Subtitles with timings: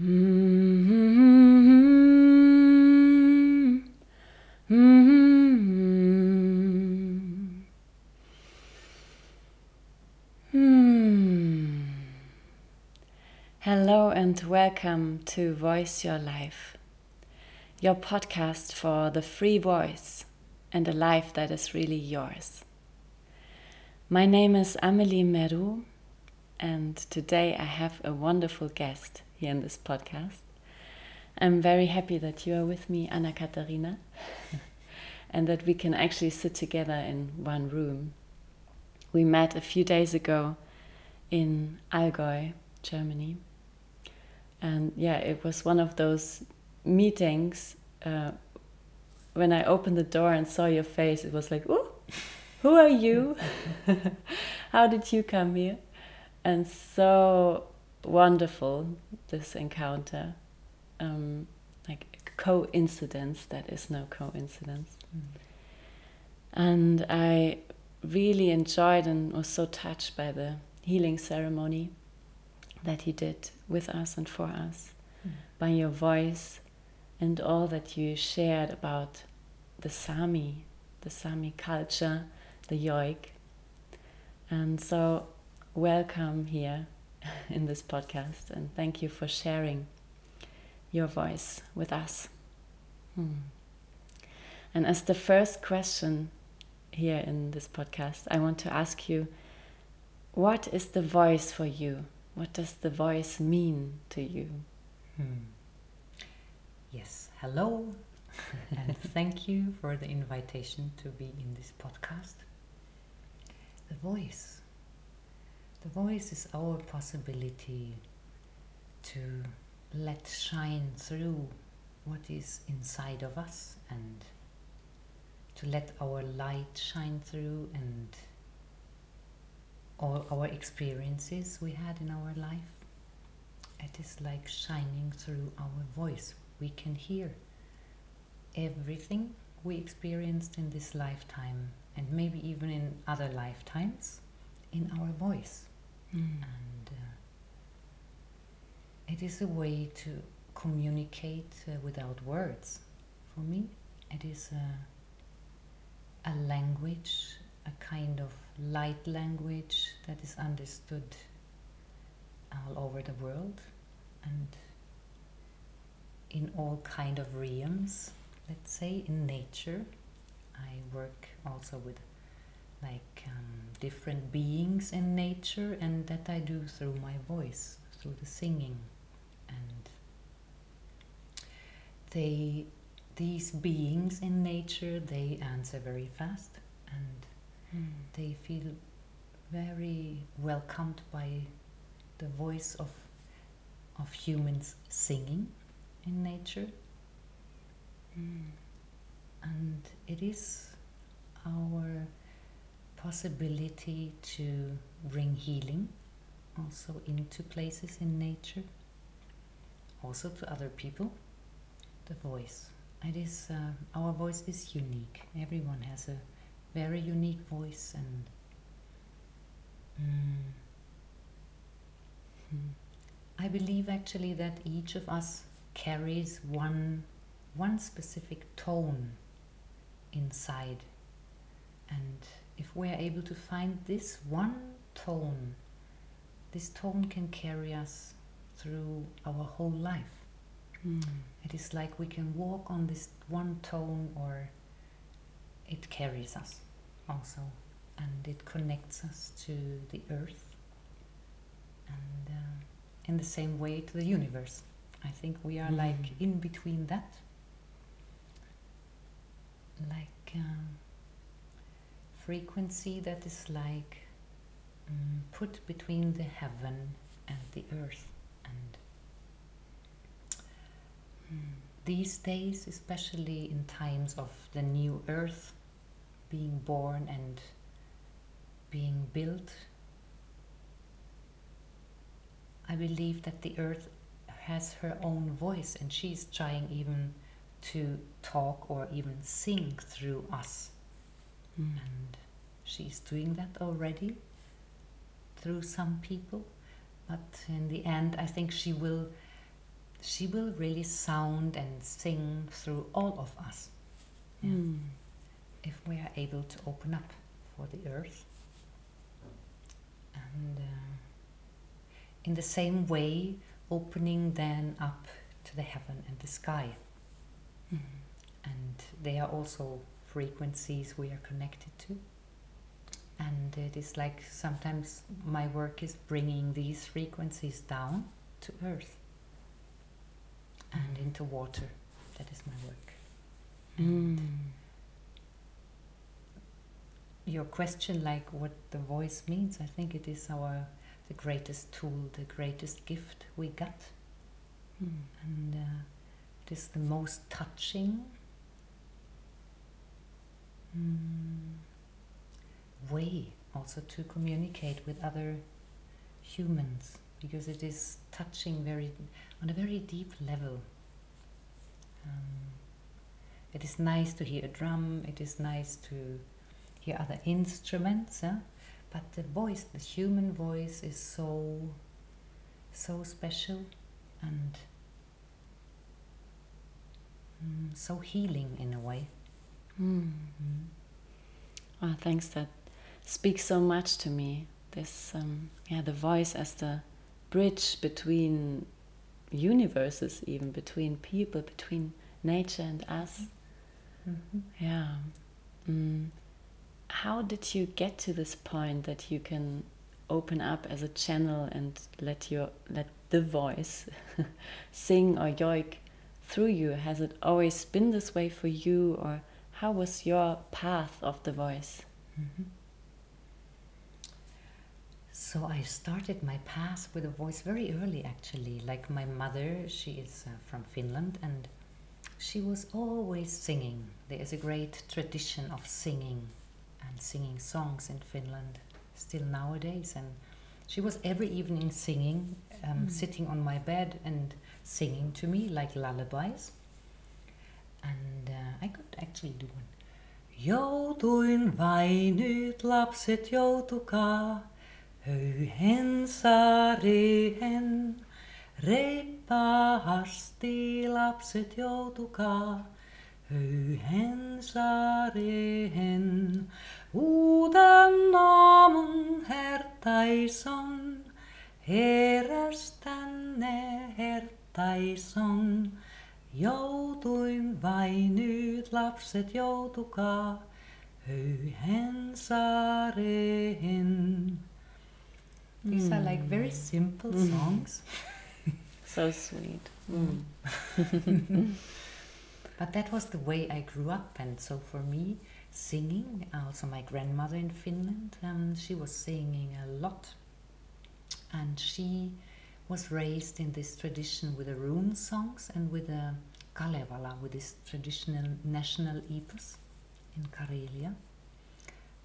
[0.00, 0.12] Hello
[14.10, 16.76] and welcome to Voice Your Life,
[17.80, 20.24] your podcast for the free voice
[20.72, 22.64] and a life that is really yours.
[24.08, 25.82] My name is Amelie Meru,
[26.60, 30.40] and today I have a wonderful guest here in this podcast.
[31.40, 33.98] I'm very happy that you are with me, Anna Katharina,
[35.30, 38.12] and that we can actually sit together in one room.
[39.12, 40.56] We met a few days ago
[41.30, 43.36] in Allgäu, Germany.
[44.60, 46.42] And yeah, it was one of those
[46.84, 47.76] meetings.
[48.04, 48.32] Uh,
[49.34, 51.92] when I opened the door and saw your face, it was like, oh,
[52.62, 53.36] who are you?
[54.72, 55.78] How did you come here?
[56.44, 57.68] And so
[58.08, 58.96] wonderful,
[59.28, 60.34] this encounter.
[61.00, 61.46] Um,
[61.88, 64.96] like coincidence that is no coincidence.
[65.16, 65.22] Mm.
[66.52, 67.58] And I
[68.04, 71.90] really enjoyed and was so touched by the healing ceremony
[72.84, 74.92] that he did with us and for us,
[75.26, 75.32] mm.
[75.58, 76.60] by your voice
[77.20, 79.24] and all that you shared about
[79.80, 80.64] the Sami,
[81.00, 82.26] the Sami culture,
[82.68, 83.30] the yoik.
[84.50, 85.26] And so,
[85.74, 86.86] welcome here
[87.50, 89.86] in this podcast and thank you for sharing
[90.90, 92.28] your voice with us.
[93.14, 93.48] Hmm.
[94.74, 96.30] And as the first question
[96.92, 99.28] here in this podcast, I want to ask you
[100.32, 102.04] what is the voice for you?
[102.34, 104.48] What does the voice mean to you?
[105.16, 105.48] Hmm.
[106.92, 107.88] Yes, hello,
[108.70, 112.36] and thank you for the invitation to be in this podcast.
[113.88, 114.57] The voice.
[115.82, 117.96] The voice is our possibility
[119.04, 119.44] to
[119.94, 121.46] let shine through
[122.04, 124.24] what is inside of us and
[125.54, 128.08] to let our light shine through and
[130.00, 132.72] all our experiences we had in our life.
[133.78, 136.34] It is like shining through our voice.
[136.60, 137.34] We can hear
[138.56, 144.20] everything we experienced in this lifetime and maybe even in other lifetimes
[144.72, 145.67] in our voice.
[146.14, 146.42] Mm.
[146.42, 147.12] And uh,
[149.08, 150.10] it is a way to
[150.54, 152.80] communicate uh, without words.
[153.34, 153.68] For me,
[154.10, 157.36] it is a, a language,
[157.66, 161.16] a kind of light language that is understood
[162.52, 163.60] all over the world
[164.24, 164.48] and
[166.30, 168.10] in all kind of realms
[168.48, 169.84] let's say in nature
[170.56, 171.98] i work also with
[172.82, 178.26] like um, different beings in nature and that i do through my voice through the
[178.26, 178.76] singing
[179.48, 179.88] and
[182.10, 182.64] they
[183.16, 186.50] these beings in nature they answer very fast
[186.92, 187.26] and
[187.76, 187.88] mm.
[188.14, 188.74] they feel
[189.50, 191.28] very welcomed by
[192.18, 192.90] the voice of
[193.98, 195.48] of humans singing
[196.06, 196.68] in nature
[198.18, 198.42] mm.
[199.42, 200.70] and it is
[201.46, 202.06] our
[203.02, 205.88] possibility to bring healing
[206.58, 208.64] also into places in nature,
[210.02, 211.12] also to other people.
[212.06, 212.70] The voice.
[213.04, 215.22] It is uh, our voice is unique.
[215.40, 216.16] Everyone has a
[216.74, 218.24] very unique voice, and
[220.00, 220.52] mm,
[222.50, 222.68] hmm.
[223.38, 225.42] I believe actually that each of us
[225.74, 227.04] carries one
[227.54, 229.12] one specific tone
[230.12, 230.82] inside,
[231.90, 232.18] and
[232.58, 234.56] if we are able to find this one
[234.94, 235.54] tone,
[236.52, 238.14] this tone can carry us
[238.56, 240.26] through our whole life.
[240.86, 241.04] Mm.
[241.44, 244.50] It is like we can walk on this one tone, or
[245.68, 246.56] it carries us
[247.08, 247.40] also,
[247.96, 249.52] and it connects us to
[249.90, 250.44] the earth,
[251.86, 252.64] and uh,
[253.06, 254.62] in the same way to the universe.
[255.04, 255.76] I think we are mm.
[255.76, 257.14] like in between that,
[259.88, 260.34] like.
[260.34, 260.78] Um,
[262.28, 263.96] frequency that is like
[264.86, 266.94] um, put between the heaven
[267.26, 268.06] and the earth.
[268.44, 268.76] And
[271.30, 271.54] um,
[271.86, 275.54] these days, especially in times of the new earth
[276.28, 277.40] being born and
[278.70, 279.50] being built,
[282.68, 283.88] I believe that the earth
[284.26, 287.14] has her own voice and she's trying even
[287.72, 290.72] to talk or even sing through us.
[291.64, 292.16] And
[292.64, 294.16] she's doing that already
[295.36, 296.44] through some people.
[297.08, 299.08] But in the end, I think she will
[300.00, 303.68] she will really sound and sing through all of us.
[304.42, 304.50] Yeah.
[304.50, 304.78] Mm.
[305.64, 307.12] If we are able to open up
[307.56, 308.24] for the earth.
[310.14, 310.88] And uh,
[312.24, 313.34] in the same way,
[313.70, 315.08] opening then up
[315.44, 316.76] to the heaven and the sky.
[317.74, 317.80] Mm.
[318.44, 319.80] And they are also
[320.12, 321.98] frequencies we are connected to.
[323.18, 328.04] And it is like sometimes my work is bringing these frequencies down
[328.42, 328.96] to earth
[330.72, 331.68] and into water.
[332.18, 332.92] That is my work.
[333.80, 334.18] Mm.
[337.24, 340.66] Your question, like what the voice means, I think it is our
[341.08, 343.80] the greatest tool, the greatest gift we got,
[344.82, 344.90] Mm.
[345.24, 345.82] and uh,
[346.46, 348.04] it is the most touching
[352.90, 355.36] way also to communicate with other
[356.22, 358.90] humans because it is touching very
[359.42, 360.60] on a very deep level.
[362.04, 362.52] Um,
[363.52, 365.04] it is nice to hear a drum.
[365.06, 366.20] It is nice to
[366.80, 368.22] hear other instruments,
[368.90, 371.60] but the voice, the human voice, is so
[372.72, 373.64] so special
[374.22, 374.56] and
[377.44, 379.08] mm, so healing in a way.
[379.80, 380.10] Mm.
[380.42, 380.64] Mm.
[381.82, 382.28] Oh, thanks.
[382.28, 382.48] That
[383.04, 384.46] speaks so much to me.
[384.72, 386.82] This, um, yeah, the voice as the
[387.30, 388.66] bridge between
[389.30, 391.92] universes, even between people, between
[392.22, 393.26] nature and us.
[394.08, 394.42] Mhm.
[394.58, 394.96] Yeah.
[395.68, 396.08] Mm.
[396.88, 399.64] How did you get to this point that you can
[400.10, 403.86] open up as a channel and let your let the voice
[404.72, 405.74] sing or yoik
[406.22, 406.70] through you?
[406.70, 409.20] Has it always been this way for you, or
[409.60, 411.82] how was your path of the voice?
[412.18, 412.46] Mhm.
[415.12, 418.60] So I started my path with a voice very early, actually.
[418.60, 421.48] Like my mother, she is uh, from Finland, and
[422.18, 423.90] she was always singing.
[424.08, 426.28] There is a great tradition of singing
[426.80, 428.60] and singing songs in Finland
[428.94, 429.94] still nowadays.
[429.96, 430.06] And
[430.66, 432.90] she was every evening singing, um, Mm.
[432.90, 436.52] sitting on my bed and singing to me like lullabies.
[437.82, 439.64] And uh, I could actually do one.
[440.38, 444.40] Joutuin vain nyt lapset joutukaa,
[445.00, 447.96] höyhen saareen.
[448.64, 450.48] Reippaasti
[450.88, 452.66] lapset joutukaa,
[453.30, 456.46] höyhen saareen.
[456.94, 460.98] Uuden aamun hertaison,
[461.68, 465.72] heräs tänne hertaison.
[466.34, 470.42] Joutuin vain nyt lapset joutukaa,
[471.06, 474.38] höyhen saareen.
[475.70, 477.30] These are like very simple Mm.
[477.30, 477.82] songs,
[478.94, 479.70] So sweet.
[479.90, 480.24] Mm.
[482.58, 484.18] but that was the way I grew up.
[484.20, 485.16] And so for me,
[485.50, 490.14] singing, also my grandmother in Finland, um, she was singing a lot.
[491.32, 492.12] And she
[492.68, 496.14] was raised in this tradition with the rune songs and with the
[496.54, 499.56] Kalevala, with this traditional national epos
[500.16, 500.94] in Karelia.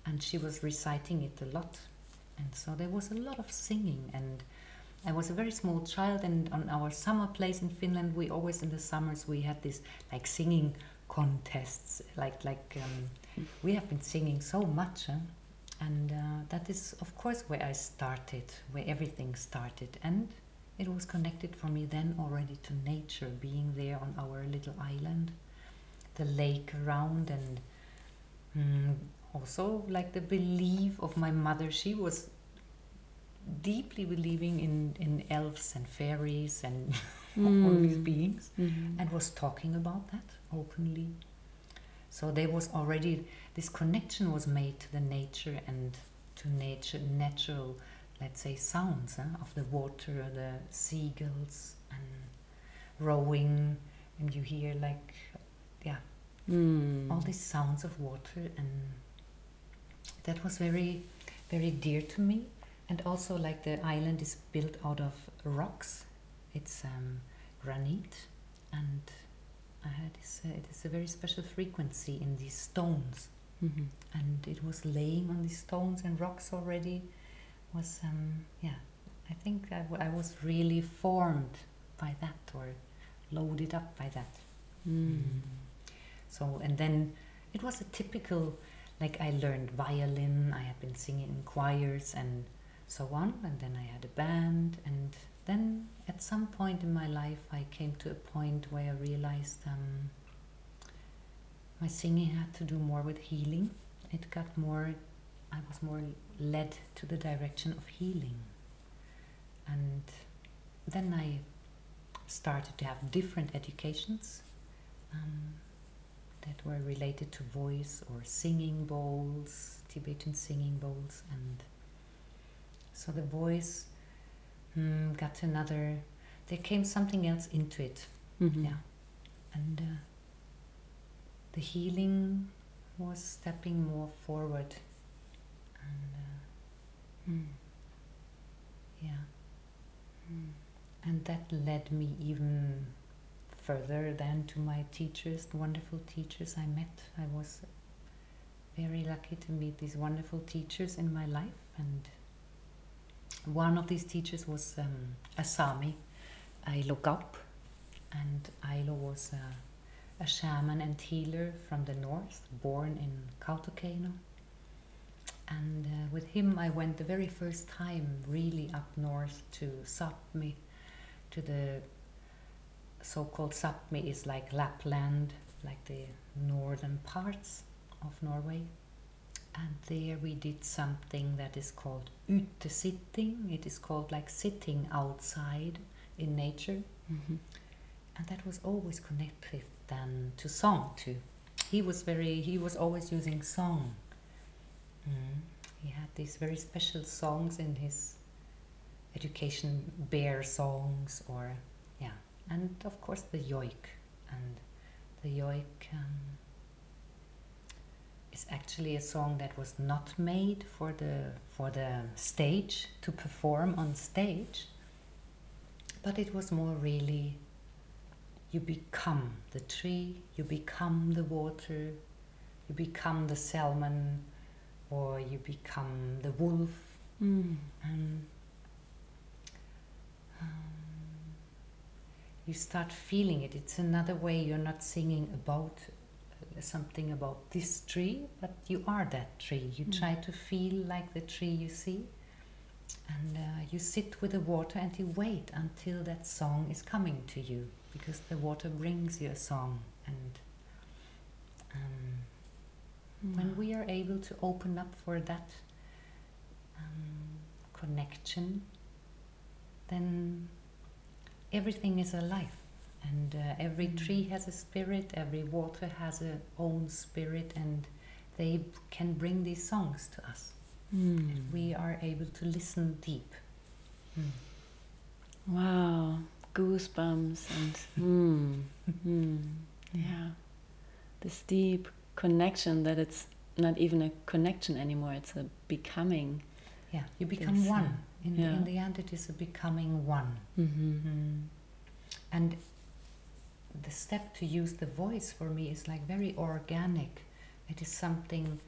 [0.06, 1.80] And she was reciting it a lot.
[2.38, 4.10] And so there was a lot of singing.
[4.14, 4.44] And
[5.06, 8.64] I was a very small child, and on our summer place in Finland, we always
[8.64, 9.82] in the summers we had this
[10.14, 10.76] like singing
[11.10, 12.02] contests.
[12.16, 15.10] Like like um, we have been singing so much,
[15.82, 16.16] and uh,
[16.50, 20.30] that is of course where I started, where everything started, and
[20.84, 25.32] it was connected for me then already to nature, being there on our little island,
[26.16, 27.60] the lake around, and
[28.58, 28.96] mm,
[29.34, 31.72] also like the belief of my mother.
[31.72, 32.30] She was
[33.62, 36.94] deeply believing in, in elves and fairies and
[37.66, 38.04] all these Mm.
[38.04, 39.00] beings Mhm.
[39.00, 41.08] and was talking about that openly.
[42.10, 43.26] So there was already
[43.56, 45.98] this connection was made to the nature and
[46.36, 47.78] to nature natural,
[48.22, 52.02] let's say, sounds huh, of the water, the seagulls and
[53.00, 53.78] rowing,
[54.20, 55.14] and you hear like,
[55.84, 55.98] yeah,
[56.50, 57.10] Mm.
[57.12, 58.70] all these sounds of water, and
[60.24, 61.04] that was very,
[61.50, 62.46] very dear to me.
[62.90, 65.14] And also, like the island is built out of
[65.46, 66.06] rocks,
[66.54, 67.22] it's um,
[67.62, 68.28] granite,
[68.74, 69.02] and
[69.86, 70.42] I had this.
[70.46, 73.30] Uh, it is a very special frequency in these stones,
[73.64, 73.88] Mhm.
[74.14, 77.04] and it was laying on these stones and rocks already.
[77.76, 78.76] Was um, yeah,
[79.30, 81.58] I think I, w- I was really formed
[81.98, 82.68] by that or
[83.32, 84.36] loaded up by that.
[84.88, 85.42] Mm.
[86.30, 87.14] So, and then
[87.54, 88.58] it was a typical,
[89.00, 92.46] like I learned violin, I had been singing in choirs and
[92.88, 95.16] so on, and then I had a band, and
[95.46, 99.60] then at some point in my life, I came to a point where I realized
[99.68, 100.10] um,
[101.82, 103.72] my singing had to do more with healing.
[104.12, 104.94] It got more,
[105.52, 106.02] I was more
[106.44, 108.40] led to the direction of healing.
[109.68, 110.04] And
[110.88, 111.40] then I
[112.28, 114.44] started to have different educations
[115.14, 115.56] um,
[116.42, 121.64] that were related to voice or singing bowls, Tibetan singing bowls, and
[122.94, 123.86] so the voice
[124.78, 126.00] mm, got another.
[126.48, 128.08] There came something else into it,
[128.42, 128.66] Mhm.
[128.66, 128.78] yeah,
[129.54, 130.00] and uh,
[131.54, 132.50] the healing
[132.98, 134.76] was stepping more forward,
[135.82, 136.23] and uh,
[137.30, 137.46] Mm.
[139.02, 139.24] yeah,
[141.06, 142.86] and that led me even
[143.64, 147.02] further than to my teachers, the wonderful teachers I met.
[147.18, 147.62] I was
[148.78, 152.02] very lucky to meet these wonderful teachers in my life, and
[153.46, 155.96] one of these teachers was um, a Sami,
[156.68, 157.38] Ailo Gaup,
[158.12, 164.12] and Ailo was a, a shaman and healer from the north, born in Kautokeino.
[165.56, 170.56] And uh, with him, I went the very first time really up north to Sapmi,
[171.32, 171.82] to the
[173.02, 175.34] so-called Sapmi is like Lapland,
[175.64, 176.06] like the
[176.36, 177.64] northern parts
[178.02, 178.62] of Norway.
[179.56, 183.54] And there we did something that is called utesitting.
[183.54, 185.78] It is called like sitting outside
[186.18, 186.82] in nature.
[187.12, 187.38] Mhm.
[188.16, 191.18] And that was always connected then to song too.
[191.70, 193.96] He was very, he was always using song.
[195.10, 195.42] Mm.
[195.84, 198.16] He had these very special songs in his
[199.16, 201.52] education, bear songs or,
[202.00, 202.12] yeah.
[202.50, 203.86] And of course the yoik.
[204.30, 204.56] And
[205.22, 206.38] the yoik um,
[208.32, 213.76] is actually a song that was not made for the, for the stage, to perform
[213.78, 214.68] on stage.
[216.02, 217.38] But it was more really
[218.54, 221.92] you become the tree, you become the water,
[222.70, 224.24] you become the salmon,
[224.94, 226.74] or you become the wolf,
[227.22, 227.56] Mm.
[227.84, 228.26] and
[230.42, 230.48] um,
[232.48, 233.56] you start feeling it.
[233.56, 239.06] It's another way you're not singing about uh, something about this tree, but you are
[239.18, 239.68] that tree.
[239.78, 240.00] You Mm.
[240.00, 242.00] try to feel like the tree you see,
[243.16, 247.18] and uh, you sit with the water and you wait until that song is coming
[247.34, 247.62] to you,
[247.94, 249.80] because the water brings you a song.
[250.08, 250.32] And
[253.24, 255.50] um, when we are able to open up for that
[256.78, 257.40] um,
[257.74, 258.62] connection,
[259.88, 260.50] then
[261.52, 262.56] everything is alive.
[263.04, 263.98] And uh, every Mm.
[264.06, 267.86] tree has a spirit, every water has a own spirit, and
[268.38, 268.62] they
[268.92, 270.52] can bring these songs to us.
[270.96, 271.32] Mm.
[271.38, 273.34] If we are able to listen deep.
[274.18, 274.30] Mm.
[275.48, 276.20] Wow,
[276.54, 278.62] goosebumps and mm,
[279.06, 279.40] mm,
[279.94, 280.30] yeah,
[281.20, 283.28] this deep connection that it's
[283.58, 286.44] not even a connection anymore; it's a becoming.
[286.92, 287.98] Yeah, you become Yes, one.
[288.24, 288.54] In, the, yeah.
[288.56, 290.38] in the end, it is a becoming one.
[290.60, 291.40] Mm-hmm.
[292.32, 292.56] And
[293.84, 297.22] the step to use the voice for me is like very organic.
[297.70, 298.60] It is something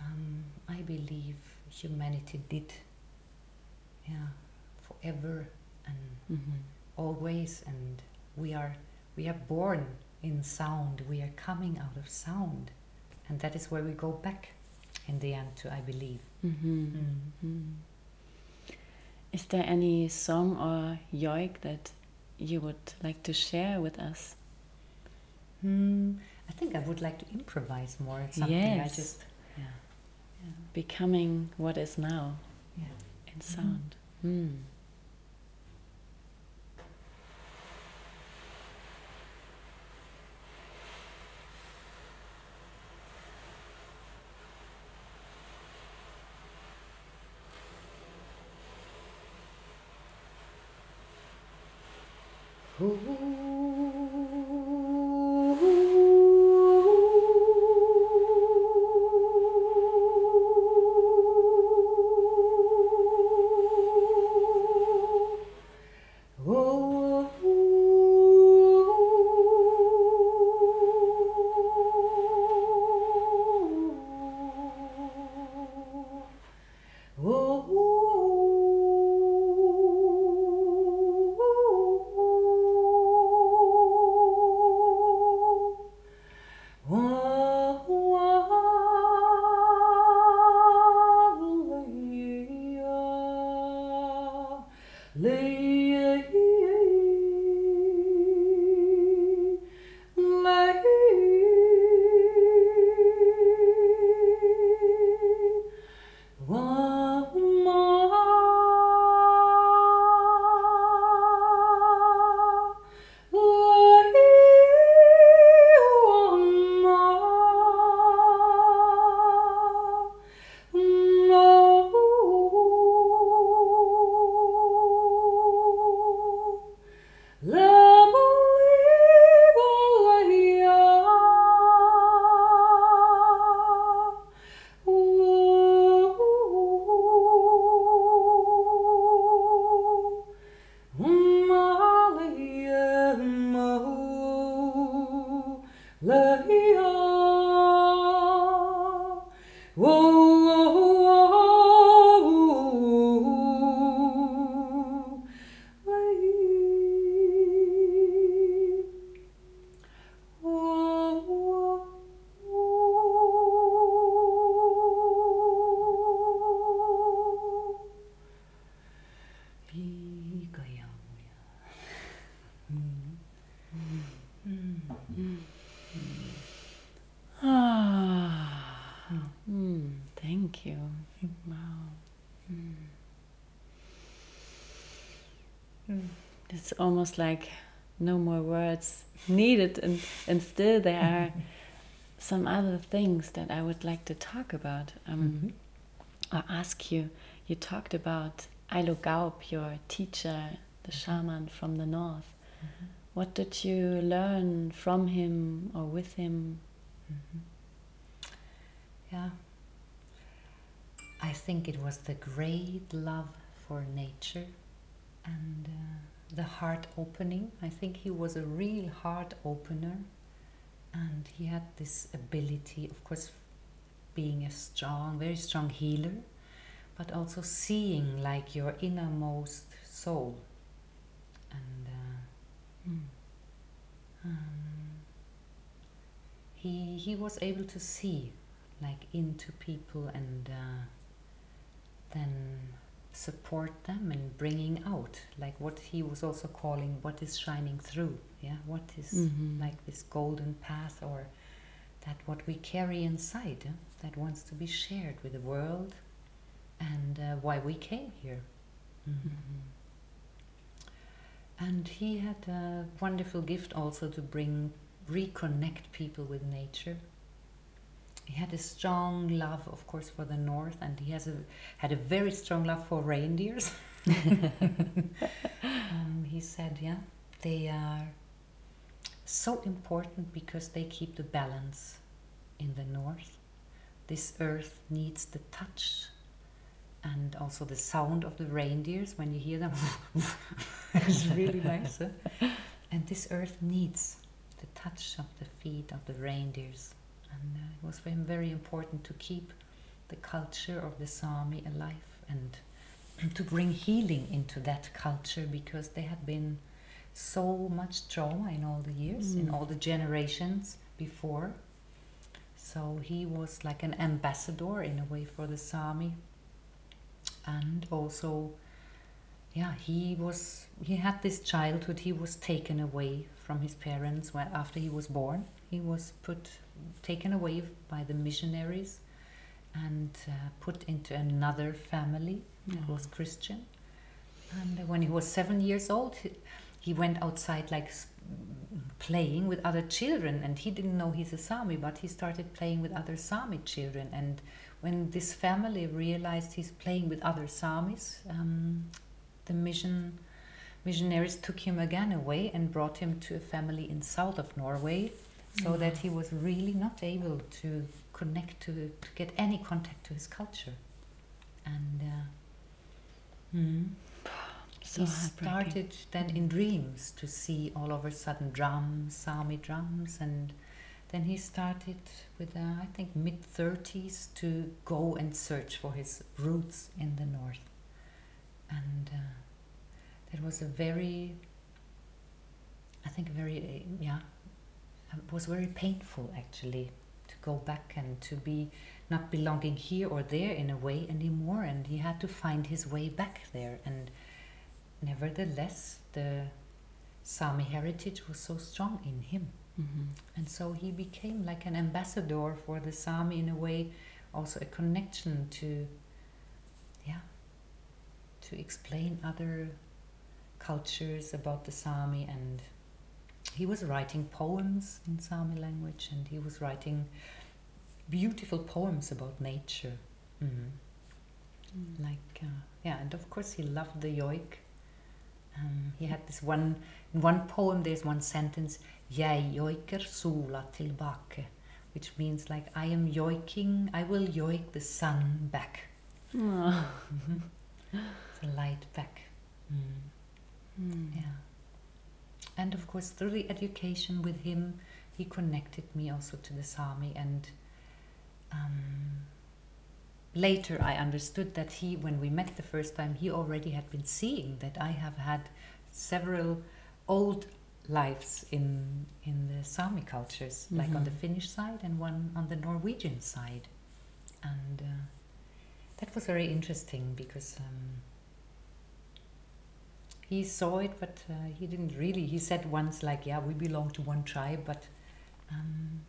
[0.00, 1.36] um, I believe
[1.70, 2.72] humanity did,
[4.08, 4.28] yeah,
[4.82, 5.48] forever
[5.86, 5.96] and
[6.32, 6.58] Mm-hmm.
[6.96, 7.62] always.
[7.66, 8.02] And
[8.36, 8.76] we are
[9.16, 9.86] we are born
[10.22, 11.02] in sound.
[11.08, 12.70] We are coming out of sound,
[13.28, 14.48] and that is where we go back
[15.08, 15.72] in the end to.
[15.72, 16.20] I believe.
[16.44, 16.86] Mm-hmm.
[17.44, 17.72] Mm.
[19.32, 21.90] Is there any song or yoik that
[22.38, 24.34] you would like to share with us?
[25.60, 26.12] Hmm.
[26.48, 28.20] I think I would like to improvise more.
[28.20, 29.18] It's something I just
[29.58, 29.64] yeah.
[30.44, 30.50] yeah.
[30.72, 32.36] Becoming what is now
[32.78, 32.84] Yeah.
[33.34, 33.94] in sound.
[34.24, 34.52] Mm.
[34.52, 34.75] it's
[187.06, 187.48] almost like
[188.00, 191.32] no more words needed and and still there are
[192.18, 196.36] some other things that I would like to talk about um, mm -hmm.
[196.36, 197.08] or ask you
[197.48, 202.30] you talked about Ailo Gaup your teacher the shaman from the north
[202.62, 202.86] mm -hmm.
[203.14, 206.32] what did you learn from him or with him
[207.10, 207.40] mm -hmm.
[209.12, 209.30] yeah
[211.30, 213.28] I think it was the great love
[213.68, 214.48] for nature
[215.24, 217.52] and uh, the heart opening.
[217.62, 219.98] I think he was a real heart opener,
[220.92, 223.30] and he had this ability, of course,
[224.14, 226.14] being a strong, very strong healer,
[226.96, 230.36] but also seeing like your innermost soul.
[231.50, 233.00] And uh, mm.
[234.24, 234.76] um,
[236.54, 238.32] he he was able to see
[238.82, 240.84] like into people and uh,
[242.12, 242.32] then
[243.16, 248.18] support them and bringing out like what he was also calling what is shining through
[248.40, 248.56] yeah?
[248.64, 249.60] What is mm-hmm.
[249.60, 251.26] like this golden path or
[252.06, 253.70] that what we carry inside eh,
[254.02, 255.94] that wants to be shared with the world
[256.78, 258.40] and uh, why we came here.
[259.08, 259.28] Mm-hmm.
[261.60, 264.72] and he had a wonderful gift also to bring
[265.08, 266.96] reconnect people with nature
[268.26, 271.36] he had a strong love, of course, for the north, and he has a,
[271.78, 273.72] had a very strong love for reindeers.
[275.62, 276.96] um, he said, yeah,
[277.42, 278.08] they are
[279.24, 281.98] so important because they keep the balance
[282.58, 283.38] in the north.
[284.08, 286.06] This earth needs the touch
[287.04, 289.72] and also the sound of the reindeers when you hear them.
[290.94, 291.98] it's really nice.
[291.98, 292.48] Huh?
[292.92, 294.18] And this earth needs
[294.60, 296.94] the touch of the feet of the reindeers
[297.40, 299.52] and uh, it was for him very important to keep
[300.08, 302.58] the culture of the Sami alive and
[303.34, 306.58] to bring healing into that culture because there had been
[307.14, 309.40] so much trauma in all the years, mm.
[309.40, 311.54] in all the generations before.
[312.56, 316.12] So he was like an ambassador in a way for the Sami.
[317.46, 318.50] And also,
[319.56, 322.00] yeah, he was he had this childhood.
[322.00, 325.46] He was taken away from his parents when after he was born.
[325.70, 326.50] He was put
[327.02, 329.00] taken away by the missionaries
[329.74, 333.64] and uh, put into another family that was Christian.
[334.60, 336.32] And when he was seven years old, he,
[336.78, 337.90] he went outside like
[338.98, 342.82] playing with other children, and he didn't know he's a Sami, but he started playing
[342.82, 344.08] with other Sami children.
[344.12, 344.42] And
[344.82, 348.90] when this family realized he's playing with other Samis, um,
[349.46, 350.18] the mission
[350.84, 355.10] missionaries took him again away and brought him to a family in south of Norway
[355.62, 355.78] so mm.
[355.78, 360.26] that he was really not able to connect to, to get any contact to his
[360.26, 360.74] culture.
[361.64, 363.88] And uh, mm,
[364.84, 370.18] so he started then in dreams to see all of a sudden drums, Sami drums,
[370.20, 370.52] and
[371.08, 371.98] then he started
[372.38, 377.26] with, uh, I think, mid 30s to go and search for his roots in the
[377.26, 377.58] north.
[378.70, 379.18] And uh,
[380.32, 381.36] that was a very,
[383.04, 384.18] I think, very, uh, yeah,
[385.12, 386.90] it was very painful actually
[387.28, 388.70] to go back and to be
[389.08, 391.62] not belonging here or there in a way anymore.
[391.62, 393.78] And he had to find his way back there.
[393.84, 394.10] And
[395.02, 396.46] nevertheless the
[397.22, 399.48] Sami heritage was so strong in him.
[399.78, 400.04] Mm-hmm.
[400.36, 403.92] and so he became like an ambassador for the Sami in a way
[404.32, 405.86] also a connection to
[408.48, 409.68] to explain other
[410.58, 412.62] cultures about the Sami and
[413.52, 417.06] he was writing poems in Sami language and he was writing
[418.10, 419.98] beautiful poems about nature.
[420.42, 420.68] Mm-hmm.
[421.78, 422.04] Mm.
[422.04, 424.58] Like, uh, yeah, and of course he loved the yoik
[425.58, 426.76] Um, he had this one
[427.14, 427.82] in one poem.
[427.82, 428.78] There's one sentence:
[429.08, 431.46] "Jeg joiker sola tilbake,"
[431.94, 433.90] which means like I am yoiking.
[433.92, 435.80] I will yoik the sun back.
[436.34, 437.38] Mm-hmm.
[437.92, 438.00] The
[438.42, 439.22] light back.
[439.72, 441.14] Mm.
[441.14, 441.22] Yeah.
[442.56, 444.80] And of course, through the education with him,
[445.16, 447.12] he connected me also to the Sami.
[447.16, 447.48] And
[448.52, 449.26] um,
[450.34, 454.04] later, I understood that he, when we met the first time, he already had been
[454.04, 455.48] seeing that I have had
[455.90, 456.62] several
[457.08, 457.46] old
[457.88, 460.78] lives in in the Sami cultures, mm-hmm.
[460.78, 461.20] like on the mm-hmm.
[461.20, 463.68] Finnish side and one on the Norwegian side,
[464.42, 465.02] and uh,
[465.98, 467.56] that was very interesting because.
[467.58, 468.02] Um,
[470.28, 472.26] he saw it, but uh, he didn't really.
[472.26, 474.82] He said once, like, "Yeah, we belong to one tribe," but
[475.52, 476.00] um,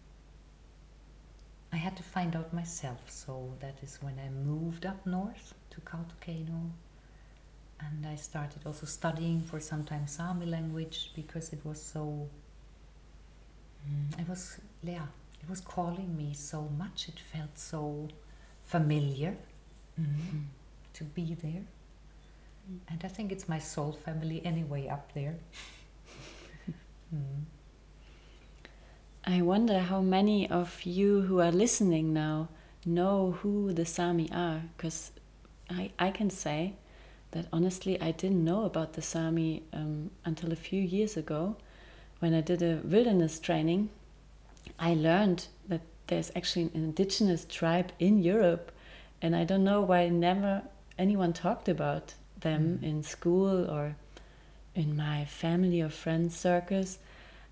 [1.71, 3.01] I had to find out myself.
[3.10, 6.71] So that is when I moved up north to Kautokeino,
[7.80, 12.27] and I started also studying for some time Sami language because it was so.
[13.88, 15.06] Mm, it was yeah,
[15.43, 17.08] it was calling me so much.
[17.08, 18.08] It felt so
[18.63, 19.38] familiar
[19.99, 20.39] mm-hmm.
[20.93, 21.65] to be there.
[22.89, 25.36] And I think it's my soul family anyway up there.
[27.15, 27.43] mm.
[29.25, 32.49] I wonder how many of you who are listening now
[32.86, 35.12] know who the Sami are, because
[35.69, 36.73] I, I can say
[37.32, 41.58] that honestly I didn't know about the Sami um, until a few years ago
[42.19, 43.89] when I did a wilderness training.
[44.80, 48.71] I learned that there's actually an indigenous tribe in Europe,
[49.21, 50.63] and I don't know why never
[50.97, 52.15] anyone talked about
[52.47, 52.88] them mm.
[52.89, 53.95] in school or
[54.75, 56.99] in my family or friends circles.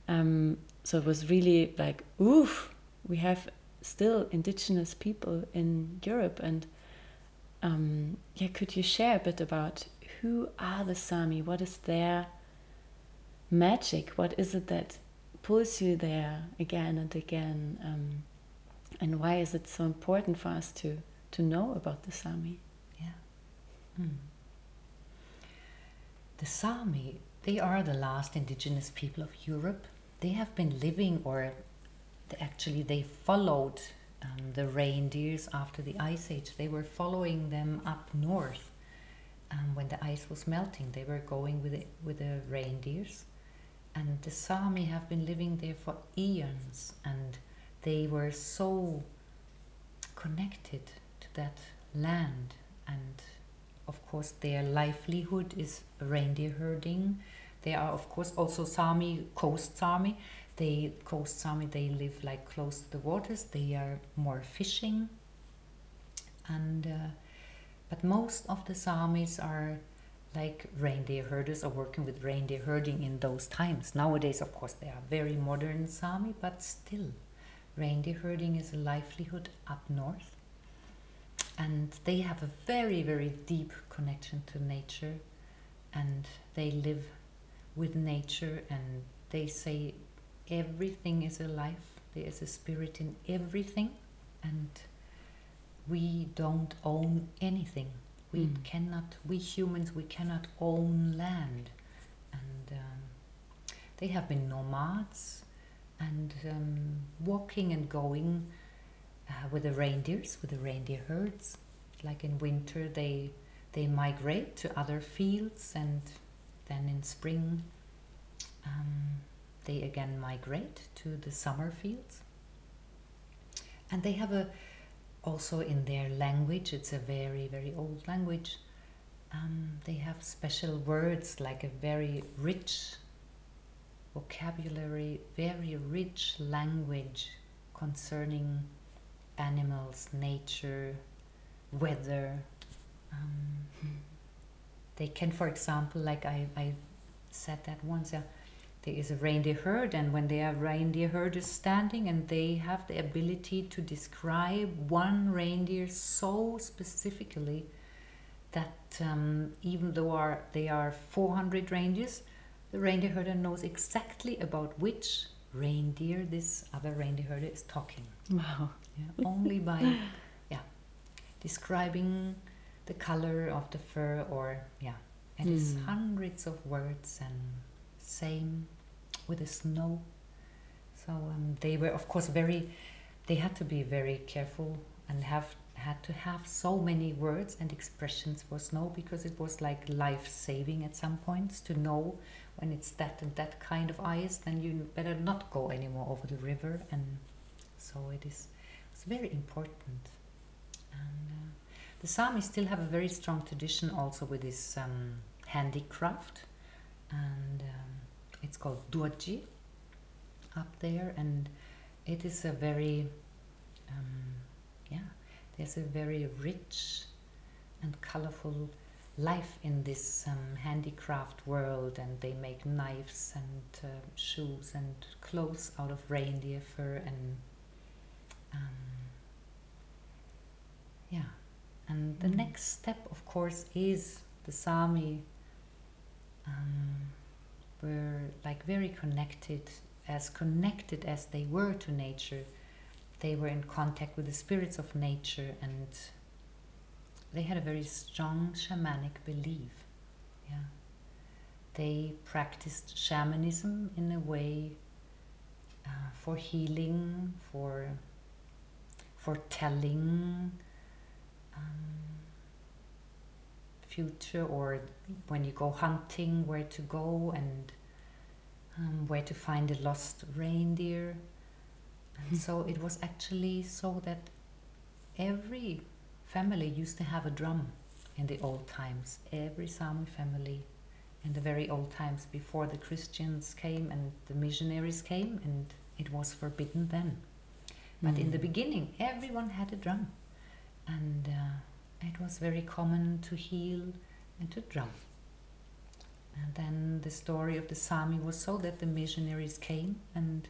[0.07, 2.73] Um, so it was really like, oof,
[3.07, 3.49] we have
[3.81, 6.39] still indigenous people in Europe.
[6.41, 6.65] And
[7.63, 9.85] um, yeah, could you share a bit about
[10.21, 11.41] who are the Sami?
[11.41, 12.27] What is their
[13.49, 14.11] magic?
[14.11, 14.97] What is it that
[15.41, 17.79] pulls you there again and again?
[17.83, 18.23] Um,
[19.01, 20.99] and why is it so important for us to,
[21.31, 22.59] to know about the Sami?
[22.99, 23.17] Yeah.
[23.99, 24.17] Mm.
[26.37, 29.85] The Sami, they are the last indigenous people of Europe.
[30.19, 31.53] They have been living, or
[32.41, 33.81] actually, they followed
[34.21, 36.57] um, the reindeers after the ice age.
[36.57, 38.69] They were following them up north.
[39.51, 43.25] Um, when the ice was melting, they were going with the, with the reindeers.
[43.93, 47.37] And the Sami have been living there for eons, and
[47.83, 49.03] they were so
[50.15, 51.59] connected to that
[51.93, 52.55] land
[52.87, 53.21] and
[53.87, 57.19] of course, their livelihood is reindeer herding.
[57.61, 60.17] They are, of course, also Sami, coast Sami.
[60.55, 61.65] They coast Sami.
[61.65, 63.43] They live like close to the waters.
[63.43, 65.09] They are more fishing,
[66.47, 67.07] and uh,
[67.89, 69.79] but most of the Samis are
[70.35, 73.95] like reindeer herders or working with reindeer herding in those times.
[73.95, 77.11] Nowadays, of course, they are very modern Sami, but still,
[77.77, 80.34] reindeer herding is a livelihood up north
[81.57, 85.15] and they have a very very deep connection to nature.
[85.93, 87.05] And they live
[87.75, 89.93] with nature and they say
[90.49, 93.89] everything is alive there is a spirit in everything.
[94.41, 94.69] And
[95.87, 97.91] we don't own anything.
[98.31, 98.63] We mm.
[98.63, 101.69] cannot we humans we cannot own land.
[102.31, 103.01] And um,
[103.97, 105.43] they have been nomads.
[105.99, 108.47] And um, walking and going
[109.29, 111.57] uh, with the reindeers, with the reindeer herds.
[112.03, 113.31] Like in winter, they
[113.73, 116.01] they migrate to other fields, and
[116.67, 117.63] then in spring,
[118.65, 119.21] um,
[119.65, 122.21] they again migrate to the summer fields.
[123.91, 124.47] And they have a
[125.23, 126.73] also in their language.
[126.73, 128.57] It's a very very old language.
[129.33, 132.95] Um, they have special words like a very rich
[134.13, 137.31] vocabulary, very rich language
[137.73, 138.63] concerning
[139.37, 140.95] animals, nature,
[141.71, 142.39] weather.
[143.11, 143.99] Um,
[144.95, 146.73] they can, for example, like I, I
[147.31, 152.07] said that once, there is a reindeer herd, and when they are reindeer herders standing,
[152.07, 157.65] and they have the ability to describe one reindeer so specifically
[158.51, 162.21] that um, even though are, they are 400 reindeers,
[162.71, 168.03] the reindeer herder knows exactly about which reindeer this other reindeer herder is talking.
[168.29, 168.69] Wow.
[168.97, 169.97] Yeah, only by
[170.49, 170.59] yeah
[171.41, 172.35] describing
[172.85, 174.93] the color of the fur or yeah
[175.37, 175.55] it mm.
[175.55, 177.39] is hundreds of words and
[177.99, 178.67] same
[179.27, 180.01] with the snow
[181.05, 182.69] so um, they were of course very
[183.27, 184.77] they had to be very careful
[185.09, 189.61] and have had to have so many words and expressions for snow because it was
[189.61, 192.17] like life saving at some points to know
[192.57, 196.25] when it's that and that kind of ice, then you better not go anymore over
[196.27, 196.79] the river.
[196.91, 197.17] And
[197.77, 198.47] so it's
[199.05, 200.09] very important.
[200.93, 201.49] And uh,
[201.99, 206.43] the Sami still have a very strong tradition also with this um, handicraft,
[207.11, 207.91] and um,
[208.43, 209.41] it's called Duodji
[210.55, 211.49] up there, and
[212.05, 213.07] it is a very
[213.89, 214.35] um,
[214.91, 215.07] yeah
[215.57, 217.03] there's a very rich
[217.81, 218.69] and colorful
[219.17, 221.99] life in this um, handicraft world.
[221.99, 227.37] And they make knives and uh, shoes and clothes out of reindeer fur and
[228.53, 228.59] um,
[231.09, 231.29] yeah
[231.87, 232.35] and the mm.
[232.35, 235.21] next step of course is the sami
[236.47, 237.11] um,
[237.81, 239.61] were like very connected
[240.07, 242.45] as connected as they were to nature
[243.19, 245.87] they were in contact with the spirits of nature and
[247.35, 249.73] they had a very strong shamanic belief.
[250.49, 250.67] Yeah.
[251.73, 254.71] They practiced shamanism in a way
[255.85, 257.89] uh, for healing, for
[259.17, 260.51] for telling
[261.55, 261.63] um,
[263.87, 264.81] future, or
[265.27, 267.71] when you go hunting, where to go and
[268.77, 271.15] um, where to find a lost reindeer.
[272.29, 274.29] And so it was actually so that
[275.17, 275.81] every
[276.25, 277.71] family used to have a drum
[278.17, 279.19] in the old times.
[279.31, 280.63] Every Sami family
[281.23, 286.11] in the very old times before the Christians came and the missionaries came, and it
[286.11, 287.17] was forbidden then.
[288.01, 288.19] But mm.
[288.19, 288.43] in the mm.
[288.43, 290.11] beginning, everyone had a drum,
[290.87, 293.81] and uh, it was very common to heal
[294.39, 294.89] and to drum.
[296.35, 300.47] And then the story of the Sami was so that the missionaries came and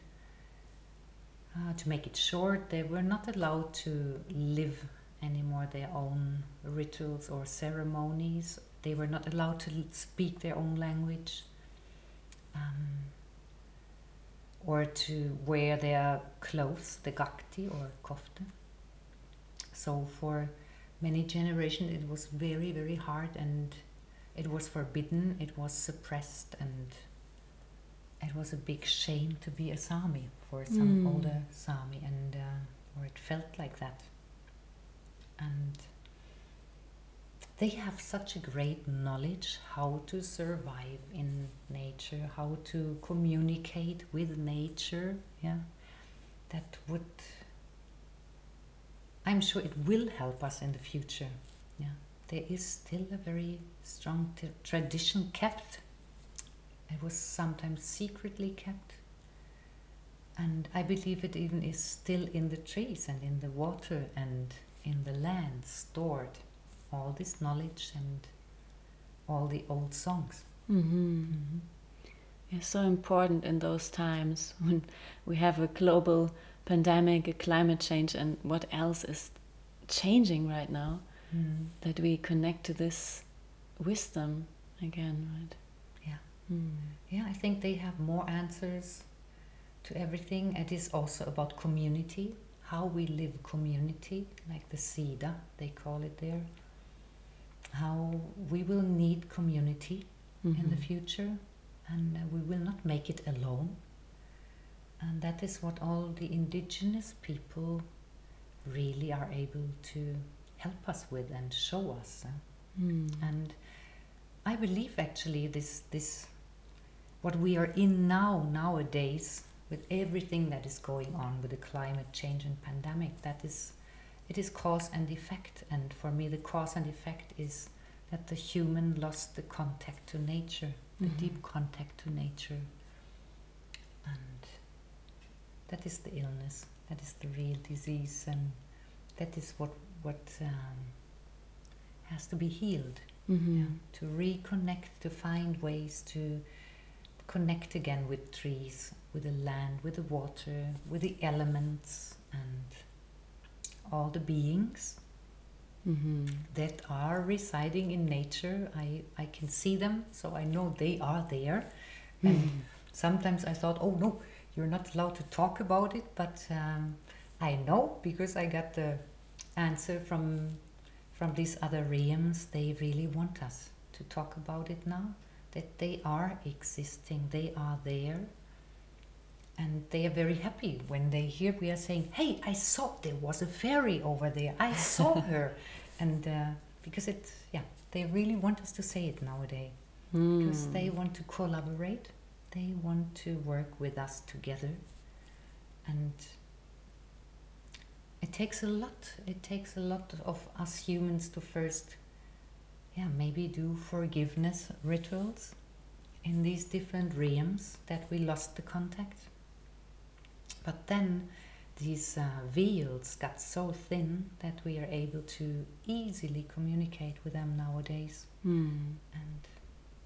[1.56, 4.84] uh, to make it short, they were not allowed to live
[5.22, 8.60] anymore their own rituals or ceremonies.
[8.82, 11.44] They were not allowed to speak their own language
[12.54, 12.88] um,
[14.66, 18.44] or to wear their clothes, the gakti or kofte.
[19.76, 20.50] So for
[21.00, 23.74] many generations it was very, very hard and
[24.36, 26.88] it was forbidden, it was suppressed and
[28.22, 31.12] it was a big shame to be a Sami for some mm.
[31.12, 34.00] older Sami and uh, or it felt like that
[35.38, 35.78] and
[37.58, 44.36] they have such a great knowledge how to survive in nature, how to communicate with
[44.36, 45.16] nature.
[45.42, 45.58] Yeah,
[46.50, 47.06] that would.
[49.26, 51.28] I'm sure it will help us in the future.
[51.78, 51.96] Yeah,
[52.28, 55.80] there is still a very strong tradition kept.
[56.88, 58.92] It was sometimes secretly kept,
[60.38, 64.54] and I believe it even is still in the trees and in the water and
[64.84, 66.38] in the land stored
[66.92, 68.20] all this knowledge and
[69.28, 70.44] all the old songs.
[70.70, 71.22] Mm-hmm.
[71.22, 71.58] Mm-hmm.
[72.52, 74.84] It's so important in those times when
[75.24, 76.30] we have a global
[76.66, 79.30] pandemic, a climate change, and what else is
[79.88, 81.00] changing right now,
[81.34, 81.66] mm.
[81.80, 83.22] that we connect to this
[83.82, 84.46] wisdom
[84.82, 85.54] again, right?
[86.06, 86.18] Yeah.
[86.52, 86.72] Mm.
[87.08, 89.04] Yeah, I think they have more answers
[89.84, 90.54] to everything.
[90.56, 92.34] It is also about community
[92.66, 96.42] how we live community, like the siida, they call it there,
[97.72, 100.06] how we will need community
[100.44, 100.60] mm-hmm.
[100.60, 100.84] in the mm-hmm.
[100.84, 101.30] future
[101.88, 103.76] and uh, we will not make it alone.
[105.00, 107.82] And that is what all the indigenous people
[108.66, 110.16] really are able to
[110.56, 112.24] help us with and show us.
[112.80, 113.10] Mm.
[113.22, 113.54] And
[114.44, 116.26] I believe actually this this
[117.22, 122.12] what we are in now nowadays with everything that is going on with the climate
[122.12, 123.72] change and pandemic that is
[124.28, 127.68] it is cause and effect and for me the cause and effect is
[128.10, 131.16] that the human lost the contact to nature the mm-hmm.
[131.16, 132.60] deep contact to nature
[134.06, 134.35] and
[135.68, 138.52] that is the illness that is the real disease and
[139.16, 139.70] that is what
[140.02, 140.78] what um,
[142.04, 143.00] has to be healed
[143.30, 143.58] mm-hmm.
[143.58, 146.40] yeah, to reconnect to find ways to
[147.26, 152.66] connect again with trees with the land, with the water, with the elements, and
[153.90, 155.00] all the beings
[155.88, 156.26] mm-hmm.
[156.52, 158.70] that are residing in nature.
[158.76, 161.64] I, I can see them, so I know they are there.
[162.22, 162.26] Mm-hmm.
[162.26, 164.20] And sometimes I thought, oh no,
[164.56, 166.96] you're not allowed to talk about it, but um,
[167.40, 168.98] I know because I got the
[169.56, 170.56] answer from
[171.12, 172.46] from these other realms.
[172.46, 175.14] They really want us to talk about it now.
[175.52, 178.20] That they are existing, they are there,
[179.58, 183.14] and they are very happy when they hear we are saying, "Hey, I saw there
[183.14, 184.54] was a fairy over there.
[184.58, 185.54] I saw her,"
[185.98, 186.46] and uh,
[186.82, 189.70] because it, yeah, they really want us to say it nowadays
[190.12, 190.72] because Mm.
[190.72, 192.08] they want to collaborate.
[192.56, 194.70] They want to work with us together,
[195.86, 196.14] and
[198.22, 199.12] it takes a lot.
[199.26, 201.96] It takes a lot of us humans to first,
[202.96, 205.54] yeah, maybe do forgiveness rituals
[206.24, 209.18] in these different realms that we lost the contact.
[210.64, 211.28] But then
[211.78, 217.54] these uh, veils got so thin that we are able to easily communicate with them
[217.58, 218.94] nowadays, Mm.
[219.12, 219.40] and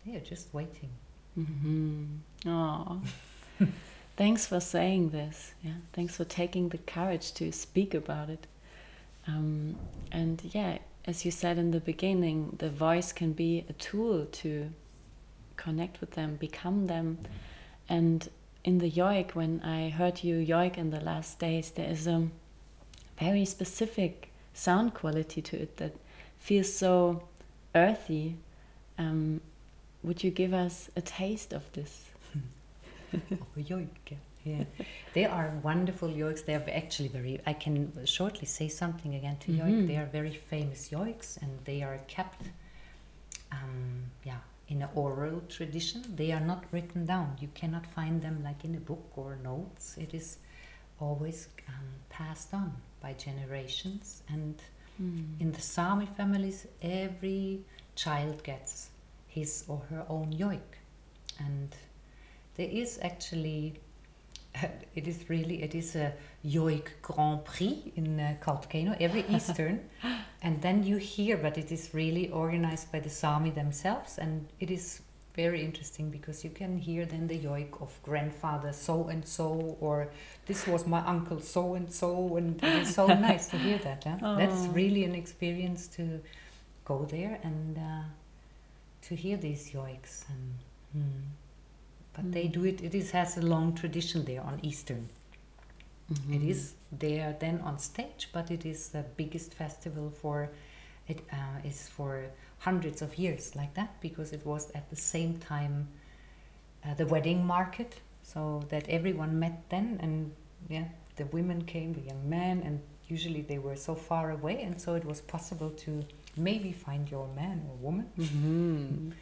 [0.05, 0.91] they are just waiting.
[1.35, 2.05] Hmm
[2.47, 3.01] Oh,
[4.17, 5.55] thanks for saying this.
[5.63, 8.47] Yeah, thanks for taking the courage to speak about it.
[9.27, 9.77] Um,
[10.11, 14.71] and yeah, as you said in the beginning, the voice can be a tool to
[15.57, 17.19] connect with them, become them.
[17.89, 18.29] And
[18.65, 22.29] in the yoik, when I heard you yoik in the last days, there is a
[23.19, 25.95] very specific sound quality to it that
[26.39, 27.25] feels so
[27.75, 28.37] earthy.
[28.99, 29.41] Um,
[30.03, 32.07] would you give us a taste of this?
[33.13, 34.17] of a yoik.
[34.45, 34.65] Yeah,
[35.13, 36.45] they are wonderful yoiks.
[36.47, 37.41] They are actually very.
[37.47, 39.83] I can shortly say something again to yoik.
[39.83, 39.87] Mhm.
[39.87, 42.43] They are very famous yoiks, and they are kept,
[43.53, 46.03] um, yeah, in an oral tradition.
[46.17, 47.37] They are not written down.
[47.41, 49.99] You cannot find them like in a book or notes.
[49.99, 50.39] It is
[50.99, 54.55] always um, passed on by generations, and
[55.01, 55.41] Mm.
[55.41, 57.61] in the Sami families, every
[57.95, 58.91] child gets
[59.31, 60.71] his or her own yoik,
[61.39, 61.75] and
[62.57, 63.75] there is actually,
[64.95, 66.13] it is really, it is a
[66.45, 69.81] yoik Grand Prix in uh, every Eastern,
[70.43, 74.71] and then you hear, but it is really organized by the Sami themselves, and it
[74.71, 75.03] is
[75.37, 80.09] very interesting because you can hear then the yoik of grandfather so and so, or
[80.47, 84.03] this was my uncle so and so, and it is so nice to hear that.
[84.05, 84.35] Huh?
[84.37, 84.73] That's Oh.
[84.73, 86.21] really an experience to
[86.85, 88.03] go there and uh,
[89.03, 90.25] to hear these yoiks.
[90.29, 90.55] And,
[90.93, 91.23] hmm.
[92.13, 92.53] But they Mm.
[92.53, 95.09] do it, it is, has a long tradition there on Eastern.
[96.11, 96.49] It Mhm.
[96.51, 100.51] is there then on stage, but it is the biggest festival for
[101.07, 105.39] it uh, is for hundreds of years like that because it was at the same
[105.39, 105.89] time
[106.85, 110.33] uh, the wedding market, so that everyone met then, and
[110.69, 110.85] yeah,
[111.17, 114.95] the women came, the young men, and usually they were so far away, and so
[114.95, 116.05] it was possible to
[116.37, 118.07] maybe find your man or woman.
[118.19, 119.13] Mhm.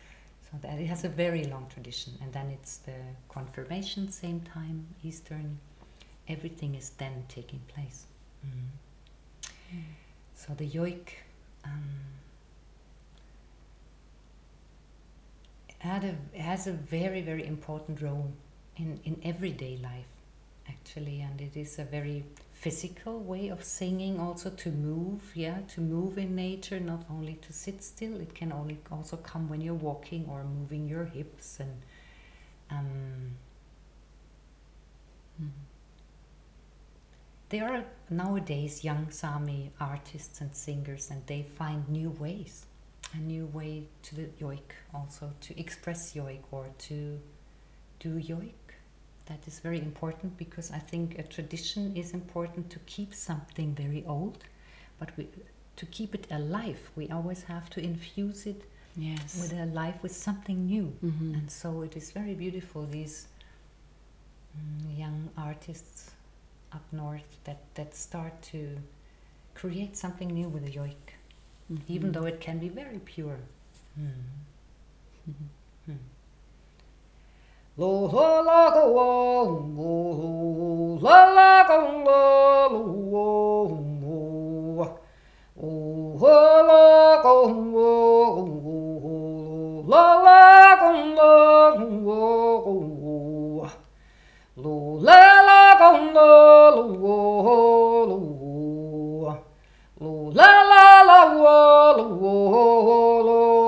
[0.51, 2.95] So that it has a very long tradition, and then it's the
[3.29, 5.59] confirmation, same time, Eastern.
[6.27, 8.07] Everything is then taking place.
[8.47, 9.83] Mhm.
[10.35, 11.09] So the yoik
[11.65, 11.91] um,
[15.79, 18.33] had a has a very very important role
[18.77, 20.13] in in everyday life,
[20.69, 22.25] actually, and it is a very
[22.61, 27.53] physical way of singing, also to move, yeah, to move in nature, not only to
[27.53, 28.21] sit still.
[28.21, 31.83] It can only also come when you're walking or moving your hips and.
[32.71, 33.37] Um,
[35.41, 35.51] Mhm.
[37.51, 42.67] There are nowadays young Sami artists and singers, and they find new ways,
[43.15, 47.21] a new way to the yoik also to express yoik or to
[48.01, 48.68] do yoik.
[49.29, 54.03] That is very important because I think a tradition is important to keep something very
[54.07, 54.39] old,
[54.99, 55.29] but we,
[55.77, 58.63] to keep it alive, we always have to infuse it
[58.97, 59.39] Yes.
[59.41, 60.87] with a life with something new.
[61.03, 61.35] Mhm.
[61.35, 63.29] And so it is very beautiful, these
[64.57, 66.11] mm, young artists
[66.73, 68.79] up north that, that start to
[69.55, 71.07] create something new with the yoik,
[71.89, 72.15] even Mhm.
[72.15, 73.39] though it can be very pure.
[77.79, 77.85] Mm.
[77.85, 77.87] Mhm.
[77.87, 78.09] Mm.
[78.09, 79.07] Lo la la go wo
[79.77, 82.23] wo la la go la
[82.73, 82.81] lo
[83.13, 83.27] wo
[84.03, 84.87] wo
[85.61, 86.23] o
[86.69, 87.35] la go
[87.75, 87.91] wo
[88.67, 90.41] wo la la
[90.81, 91.31] go la
[92.07, 92.21] wo
[93.03, 93.69] wo
[94.57, 94.75] lo
[95.07, 96.29] la la go la
[96.75, 97.17] lo wo
[98.11, 98.19] lo
[100.01, 101.57] lo la la la wo
[101.97, 102.35] lo wo
[103.23, 103.68] lo lo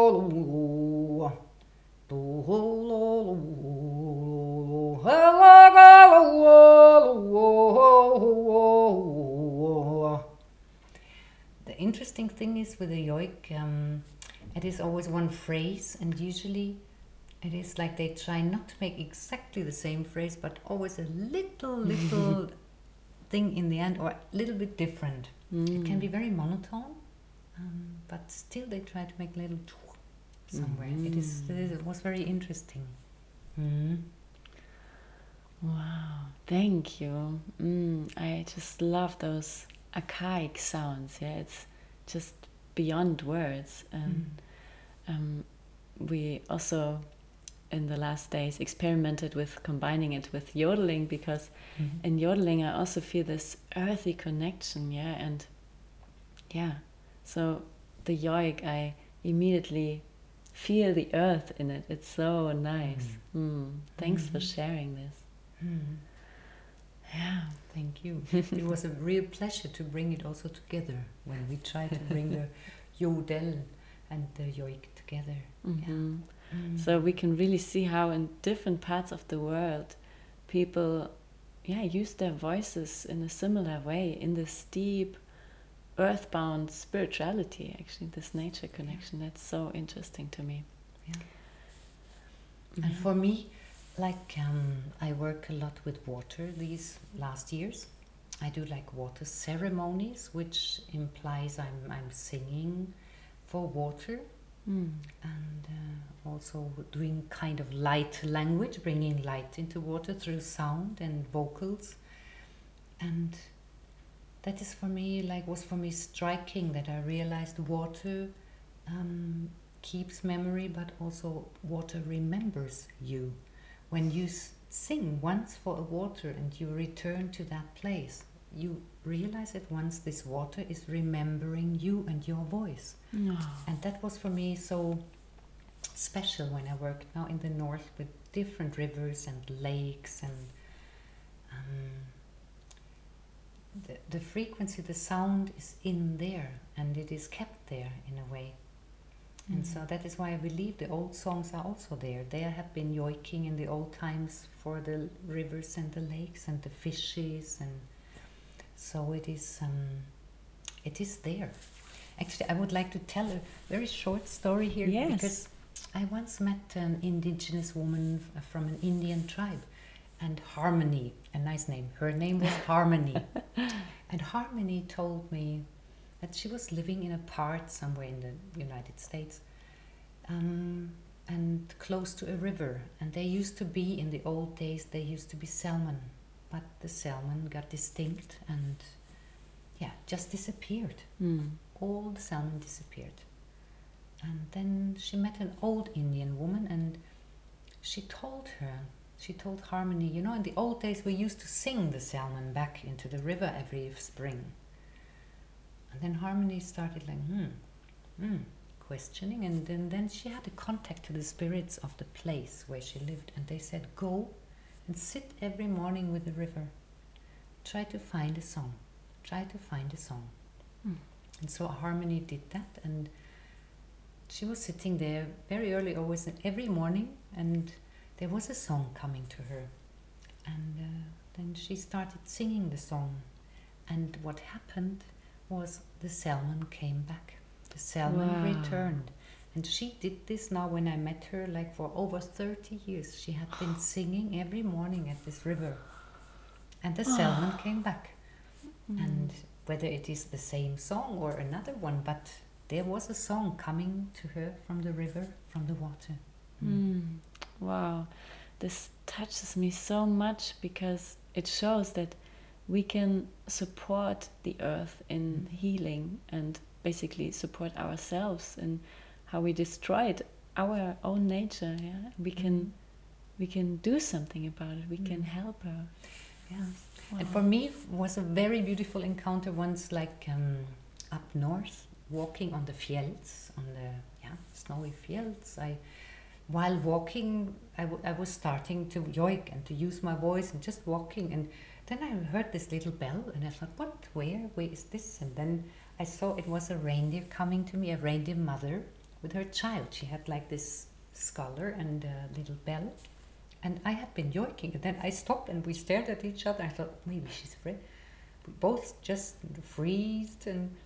[11.66, 14.04] The interesting thing is with the yoik, um,
[14.54, 16.76] it is always one phrase, and usually
[17.42, 21.06] it is like they try not to make exactly the same phrase, but always a
[21.14, 22.50] little, little
[23.30, 25.30] thing in the end, or a little bit different.
[25.52, 26.94] It can be very monotone,
[27.58, 29.58] um, but still they try to make a little
[30.48, 30.88] somewhere.
[31.04, 31.42] It is.
[31.48, 32.86] It was very interesting.
[33.58, 34.02] Mm.
[35.62, 36.26] Wow.
[36.46, 37.40] Thank you.
[37.60, 41.18] Mm, I just love those archaic sounds.
[41.20, 41.66] Yeah, it's
[42.06, 42.34] just
[42.74, 43.84] beyond words.
[43.92, 44.38] And
[45.06, 45.12] Mm.
[45.14, 45.44] um,
[45.98, 47.00] we also,
[47.70, 52.04] in the last days, experimented with combining it with yodeling because Mhm.
[52.04, 54.90] in yodeling I also feel this earthy connection.
[54.92, 55.46] Yeah, and
[56.52, 56.78] yeah,
[57.24, 57.62] so
[58.06, 60.02] the yoik, I immediately
[60.52, 61.84] feel the earth in it.
[61.88, 63.16] It's so nice.
[63.36, 63.80] Mm.
[63.98, 64.54] Thanks for Mhm.
[64.54, 65.19] sharing this.
[65.64, 65.96] Mm.
[67.14, 67.40] Yeah.
[67.74, 68.22] Thank you.
[68.32, 72.30] it was a real pleasure to bring it also together when we tried to bring
[72.30, 72.48] the
[72.98, 73.54] yodel
[74.10, 75.36] and the yoik together.
[75.66, 76.18] Mhm.
[76.54, 76.78] Mm.
[76.80, 79.94] So we can really see how in different parts of the world
[80.48, 81.10] people
[81.64, 85.16] yeah use their voices in a similar way in this deep
[85.98, 90.64] earthbound spirituality actually this nature connection that's so interesting to me
[91.06, 91.22] Yeah.
[92.82, 93.02] And Mhm.
[93.02, 93.50] for me,
[94.00, 97.86] like um, I work a lot with water these last years.
[98.42, 102.94] I do like water ceremonies, which implies I'm I'm singing
[103.46, 104.20] for water
[104.68, 104.90] Mm.
[105.22, 111.26] and uh, also doing kind of light language, bringing light into water through sound and
[111.32, 111.96] vocals.
[113.00, 113.34] And
[114.42, 118.28] that is for me like was for me striking that I realized water
[118.86, 119.48] um,
[119.82, 123.32] keeps memory, but also water remembers you.
[123.90, 124.28] When you
[124.68, 128.24] sing once for a water and you return to that place,
[128.54, 132.94] you realize at once this water is remembering you and your voice.
[133.14, 133.38] Oh.
[133.66, 134.98] And that was for me so
[135.94, 140.32] special when I worked now in the north with different rivers and lakes and
[141.52, 141.90] um,
[143.86, 148.32] the, the frequency, the sound is in there and it is kept there in a
[148.32, 148.54] way.
[149.52, 152.24] And so that is why I believe the old songs are also there.
[152.30, 156.62] There have been yoiking in the old times for the rivers and the lakes and
[156.62, 157.72] the fishes and
[158.76, 159.88] so it is um,
[160.84, 161.50] it is there.
[162.20, 165.12] Actually, I would like to tell a very short story here Yes.
[165.12, 165.48] because
[165.94, 168.20] I once met an indigenous woman
[168.50, 169.62] from an Indian tribe,
[170.20, 171.88] and Harmony, a nice name.
[171.94, 173.16] Her name was Harmony,
[174.10, 175.64] and Harmony told me
[176.20, 179.40] that she was living in a part somewhere in the United States,
[180.28, 180.92] um,
[181.28, 182.82] and close to a river.
[183.00, 184.86] And they used to be in the old days.
[184.86, 186.00] They used to be salmon,
[186.50, 188.76] but the salmon got distinct and
[189.78, 191.50] yeah, just disappeared Mm.
[191.80, 193.22] all the salmon disappeared.
[194.22, 196.98] And then she met an old Indian woman and
[197.80, 198.80] she told her,
[199.18, 202.52] she told Harmony, you know, in the old days we used to sing the salmon
[202.52, 204.52] back into the river every spring.
[205.92, 207.46] And then Harmony started like, hmm,
[208.18, 208.36] hmm,
[208.80, 209.44] questioning.
[209.44, 212.98] And then, then she had a contact to the spirits of the place where she
[213.00, 213.32] lived.
[213.36, 214.28] And they said, go
[214.86, 216.68] and sit every morning with the river.
[217.64, 218.74] Try to find a song.
[219.24, 220.28] Try to find a song.
[221.40, 223.08] And so Harmony did that, and
[224.28, 227.72] she was sitting there very early, always every morning, and
[228.18, 229.68] there was a song coming to her.
[230.46, 231.02] And uh,
[231.36, 233.22] then she started singing the song,
[233.88, 235.04] and what happened
[235.50, 237.34] was the salmon came back.
[237.70, 238.42] The salmon Wow.
[238.42, 239.10] returned.
[239.54, 243.20] And she did this now when I met her, like for over 30 years.
[243.20, 245.76] She had been singing every morning at this river.
[246.82, 248.10] And the salmon came back
[248.88, 249.32] and
[249.66, 252.32] whether it is the same song or another one, but
[252.68, 256.14] there was a song coming to her from the river, from the water.
[256.64, 257.18] Mm.
[257.60, 258.06] Wow,
[258.58, 262.14] this touches me so much because it shows that
[262.70, 268.80] we can support the earth in healing and basically support ourselves in
[269.26, 270.22] how we destroyed
[270.56, 271.76] our own nature.
[271.82, 272.72] Yeah, we can
[273.38, 274.84] we can do something about it.
[274.90, 275.24] We can Mm.
[275.40, 275.86] help her.
[276.50, 276.66] Yeah.
[277.12, 277.18] Wow.
[277.20, 280.58] And for me, it was a very beautiful encounter once, like um,
[281.10, 283.88] up north, walking on the fields, on the
[284.22, 285.58] yeah snowy fields.
[285.58, 285.76] I,
[286.48, 290.60] while walking, I, w- I was starting to yoik and to use my voice and
[290.62, 291.32] just walking.
[291.32, 291.48] And
[291.90, 294.06] then I heard this little bell, and I thought, what?
[294.12, 294.48] Where?
[294.54, 295.20] Where is this?
[295.20, 295.64] And then
[295.98, 298.84] I saw it was a reindeer coming to me, a reindeer mother
[299.22, 299.88] with her child.
[299.90, 302.92] She had like this scholar and a little bell.
[303.62, 306.62] And I had been yoiking, and then I stopped and we stared at each other.
[306.62, 307.78] I thought, maybe she's afraid.
[308.46, 310.76] We both just freezed, and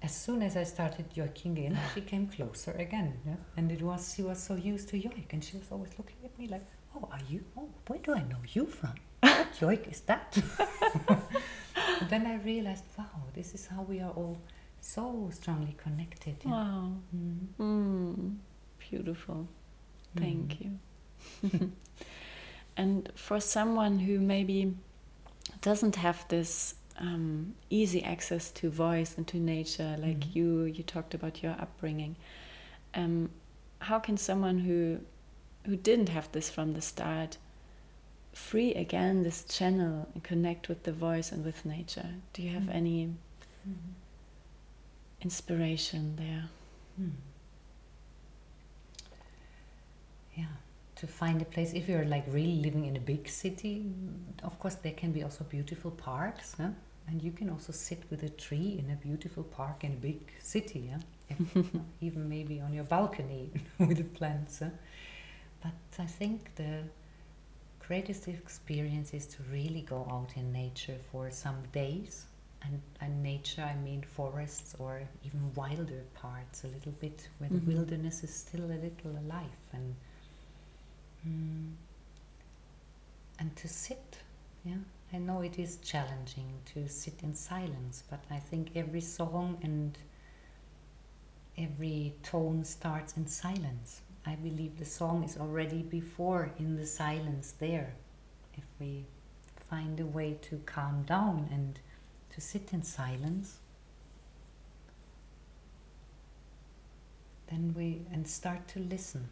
[0.00, 3.18] as soon as I started yoiking again, she came closer again.
[3.26, 3.34] Yeah.
[3.56, 6.38] And it was, she was so used to yoik, and she was always looking at
[6.38, 7.44] me like, oh, are you?
[7.58, 8.94] Oh, where do I know you from?
[9.20, 10.36] What yoik is that?
[12.08, 13.04] then I realized, wow,
[13.34, 14.38] this is how we are all
[14.80, 16.36] so strongly connected.
[16.44, 16.50] yeah.
[16.52, 17.46] Wow, Mm.
[17.58, 18.36] mm.
[18.78, 19.48] beautiful.
[20.16, 20.60] Thank Mm.
[20.60, 21.72] you.
[22.76, 24.74] and for someone who maybe
[25.62, 30.34] doesn't have this um, easy access to voice and to nature like Mhm.
[30.34, 32.16] you you talked about your upbringing
[32.94, 33.30] um,
[33.80, 35.00] how can someone who
[35.66, 37.36] who didn't have this from the start
[38.36, 42.64] free again this channel and connect with the voice and with nature do you have
[42.68, 42.74] Mm.
[42.80, 42.98] any
[43.68, 43.94] Mhm.
[45.22, 46.48] inspiration there
[46.96, 47.10] Hmm.
[50.34, 50.46] Yeah,
[50.96, 51.72] to find a place.
[51.74, 55.22] If you're like really living in a big city, mm, of course there can be
[55.22, 56.70] also beautiful parks, huh?
[57.08, 60.20] and you can also sit with a tree in a beautiful park in a big
[60.40, 60.98] city, yeah?
[61.28, 61.38] If,
[62.00, 64.58] even maybe on your balcony with the plants.
[64.60, 64.70] Huh?
[65.62, 66.82] But I think the
[67.86, 72.26] greatest experience is to really go out in nature for some days.
[72.62, 77.60] And, and nature, I mean forests or even wilder parts, a little bit where Mhm.
[77.64, 79.94] the wilderness is still a little alive, and
[81.26, 81.74] mm,
[83.38, 84.18] and to sit.
[84.64, 84.78] Yeah,
[85.12, 89.96] I know it is challenging to sit in silence, but I think every song and
[91.56, 94.02] every tone starts in silence.
[94.26, 97.94] I believe the song is already before in the silence there.
[98.54, 99.04] If we
[99.70, 101.78] find a way to calm down and
[102.34, 103.58] to sit in silence,
[107.48, 109.28] then we and start to listen,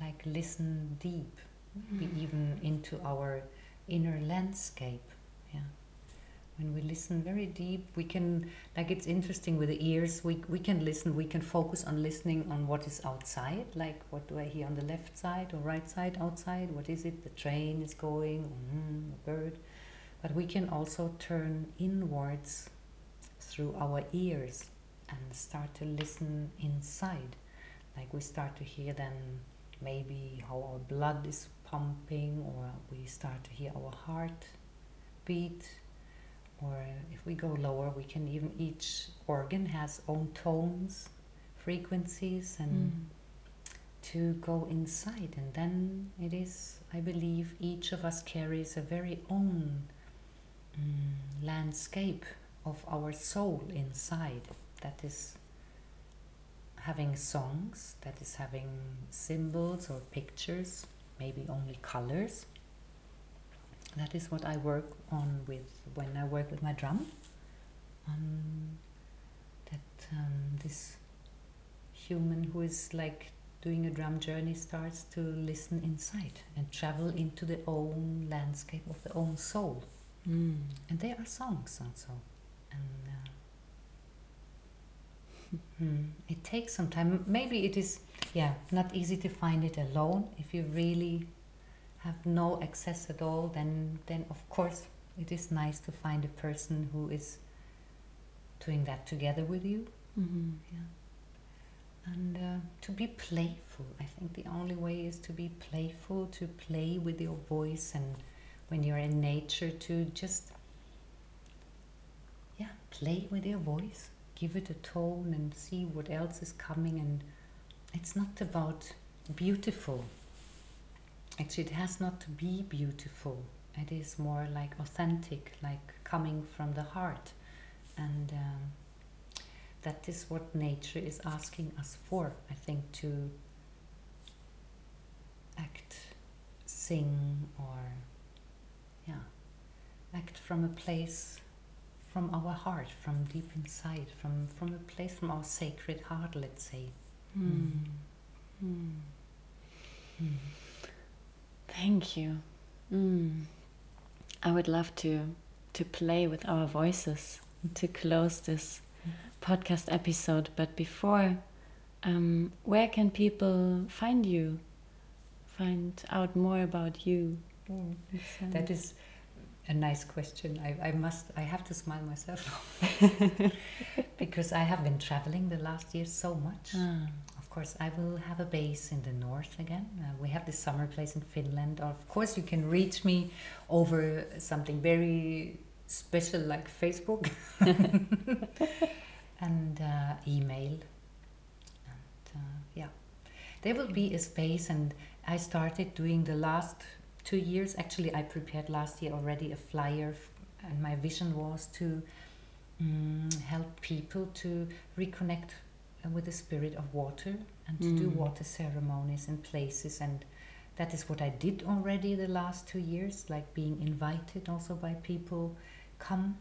[0.00, 1.36] like listen deep,
[1.90, 2.22] maybe mm-hmm.
[2.22, 3.42] even into our
[3.86, 5.08] inner landscape.
[5.54, 5.60] Yeah.
[6.58, 10.58] When we listen very deep, we can, like it's interesting with the ears, we, we
[10.58, 14.44] can listen, we can focus on listening on what is outside, like what do I
[14.44, 17.94] hear on the left side or right side outside, what is it, the train is
[17.94, 19.58] going, mm, a bird.
[20.20, 22.68] But we can also turn inwards
[23.38, 24.64] through our ears
[25.10, 27.36] and start to listen inside.
[27.96, 29.40] Like we start to hear then
[29.80, 34.44] maybe how our blood is pumping, or we start to hear our heart
[35.24, 35.62] beat.
[36.62, 36.76] Or
[37.12, 41.08] if we go lower, we can even each organ has own tones,
[41.56, 43.04] frequencies, and Mm.
[44.02, 45.34] to go inside.
[45.36, 49.88] And then it is, I believe, each of us carries a very own
[50.78, 52.24] mm, landscape
[52.64, 54.42] of our soul inside
[54.82, 55.36] that is
[56.76, 58.68] having songs, that is having
[59.10, 60.86] symbols or pictures,
[61.20, 62.46] maybe only colors.
[63.98, 67.06] That is what I work on with when I work with my drum.
[68.06, 68.78] Um,
[69.70, 70.96] that um, this
[71.92, 77.44] human who is like doing a drum journey starts to listen inside and travel into
[77.44, 79.82] the own landscape of the own soul.
[80.28, 80.58] Mm.
[80.88, 82.12] And there are songs also.
[82.70, 83.08] And
[85.52, 87.24] uh, hmm, it takes some time.
[87.26, 88.00] Maybe it is,
[88.32, 90.28] yeah, not easy to find it alone.
[90.38, 91.26] If you really
[92.08, 94.80] have no access at all, then then of course
[95.22, 97.38] it is nice to find a person who is
[98.64, 99.80] doing that together with you.
[100.18, 100.52] Mhm.
[100.72, 100.86] Yeah.
[102.12, 103.86] And uh, to be playful.
[104.00, 108.14] I think the only way is to be playful, to play with your voice, and
[108.68, 110.44] when you're in nature, to just,
[112.58, 114.08] yeah, play with your voice,
[114.40, 116.98] give it a tone, and see what else is coming.
[116.98, 117.22] And
[117.92, 118.90] it's not about
[119.36, 120.04] beautiful.
[121.40, 123.44] Actually, it has not to be beautiful.
[123.76, 127.32] It is more like authentic, like coming from the heart.
[127.96, 128.72] And um,
[129.82, 133.30] that is what nature is asking us for, I think, to
[135.56, 135.96] act,
[136.66, 137.78] sing, or
[139.06, 139.14] yeah,
[140.12, 141.40] act from a place
[142.12, 146.64] from our heart, from deep inside, from, from a place from our sacred heart, let's
[146.64, 146.86] say.
[147.38, 147.70] Mm.
[148.64, 148.94] Mm.
[151.80, 152.38] Thank you.
[152.92, 153.44] Mm.
[154.42, 155.34] I would love to
[155.74, 157.40] to play with our voices
[157.74, 158.80] to close this
[159.40, 160.48] podcast episode.
[160.56, 161.36] But before,
[162.02, 164.58] um, where can people find you?
[165.46, 167.38] Find out more about you.
[168.50, 168.94] That is
[169.68, 170.58] a nice question.
[170.64, 172.40] I, I must, I have to smile myself
[174.18, 176.72] because I have been traveling the last year so much.
[176.74, 177.06] Ah.
[177.58, 179.88] Of course, I will have a base in the north again.
[180.00, 181.80] Uh, we have this summer place in Finland.
[181.80, 183.32] Of course, you can reach me
[183.68, 187.28] over something very special like Facebook
[189.40, 190.78] and uh, email.
[191.90, 192.90] And uh, yeah,
[193.62, 194.94] there will be a space, and
[195.26, 196.76] I started doing the last
[197.24, 197.74] two years.
[197.76, 200.14] Actually, I prepared last year already a flyer,
[200.62, 202.02] and my vision was to
[202.80, 205.50] mm, help people to reconnect
[206.12, 207.34] with the spirit of water
[207.66, 208.16] and to do Mm.
[208.16, 210.24] water ceremonies in places and
[210.76, 214.94] that is what I did already the last two years, like being invited also by
[214.94, 215.56] people,
[215.98, 216.36] come,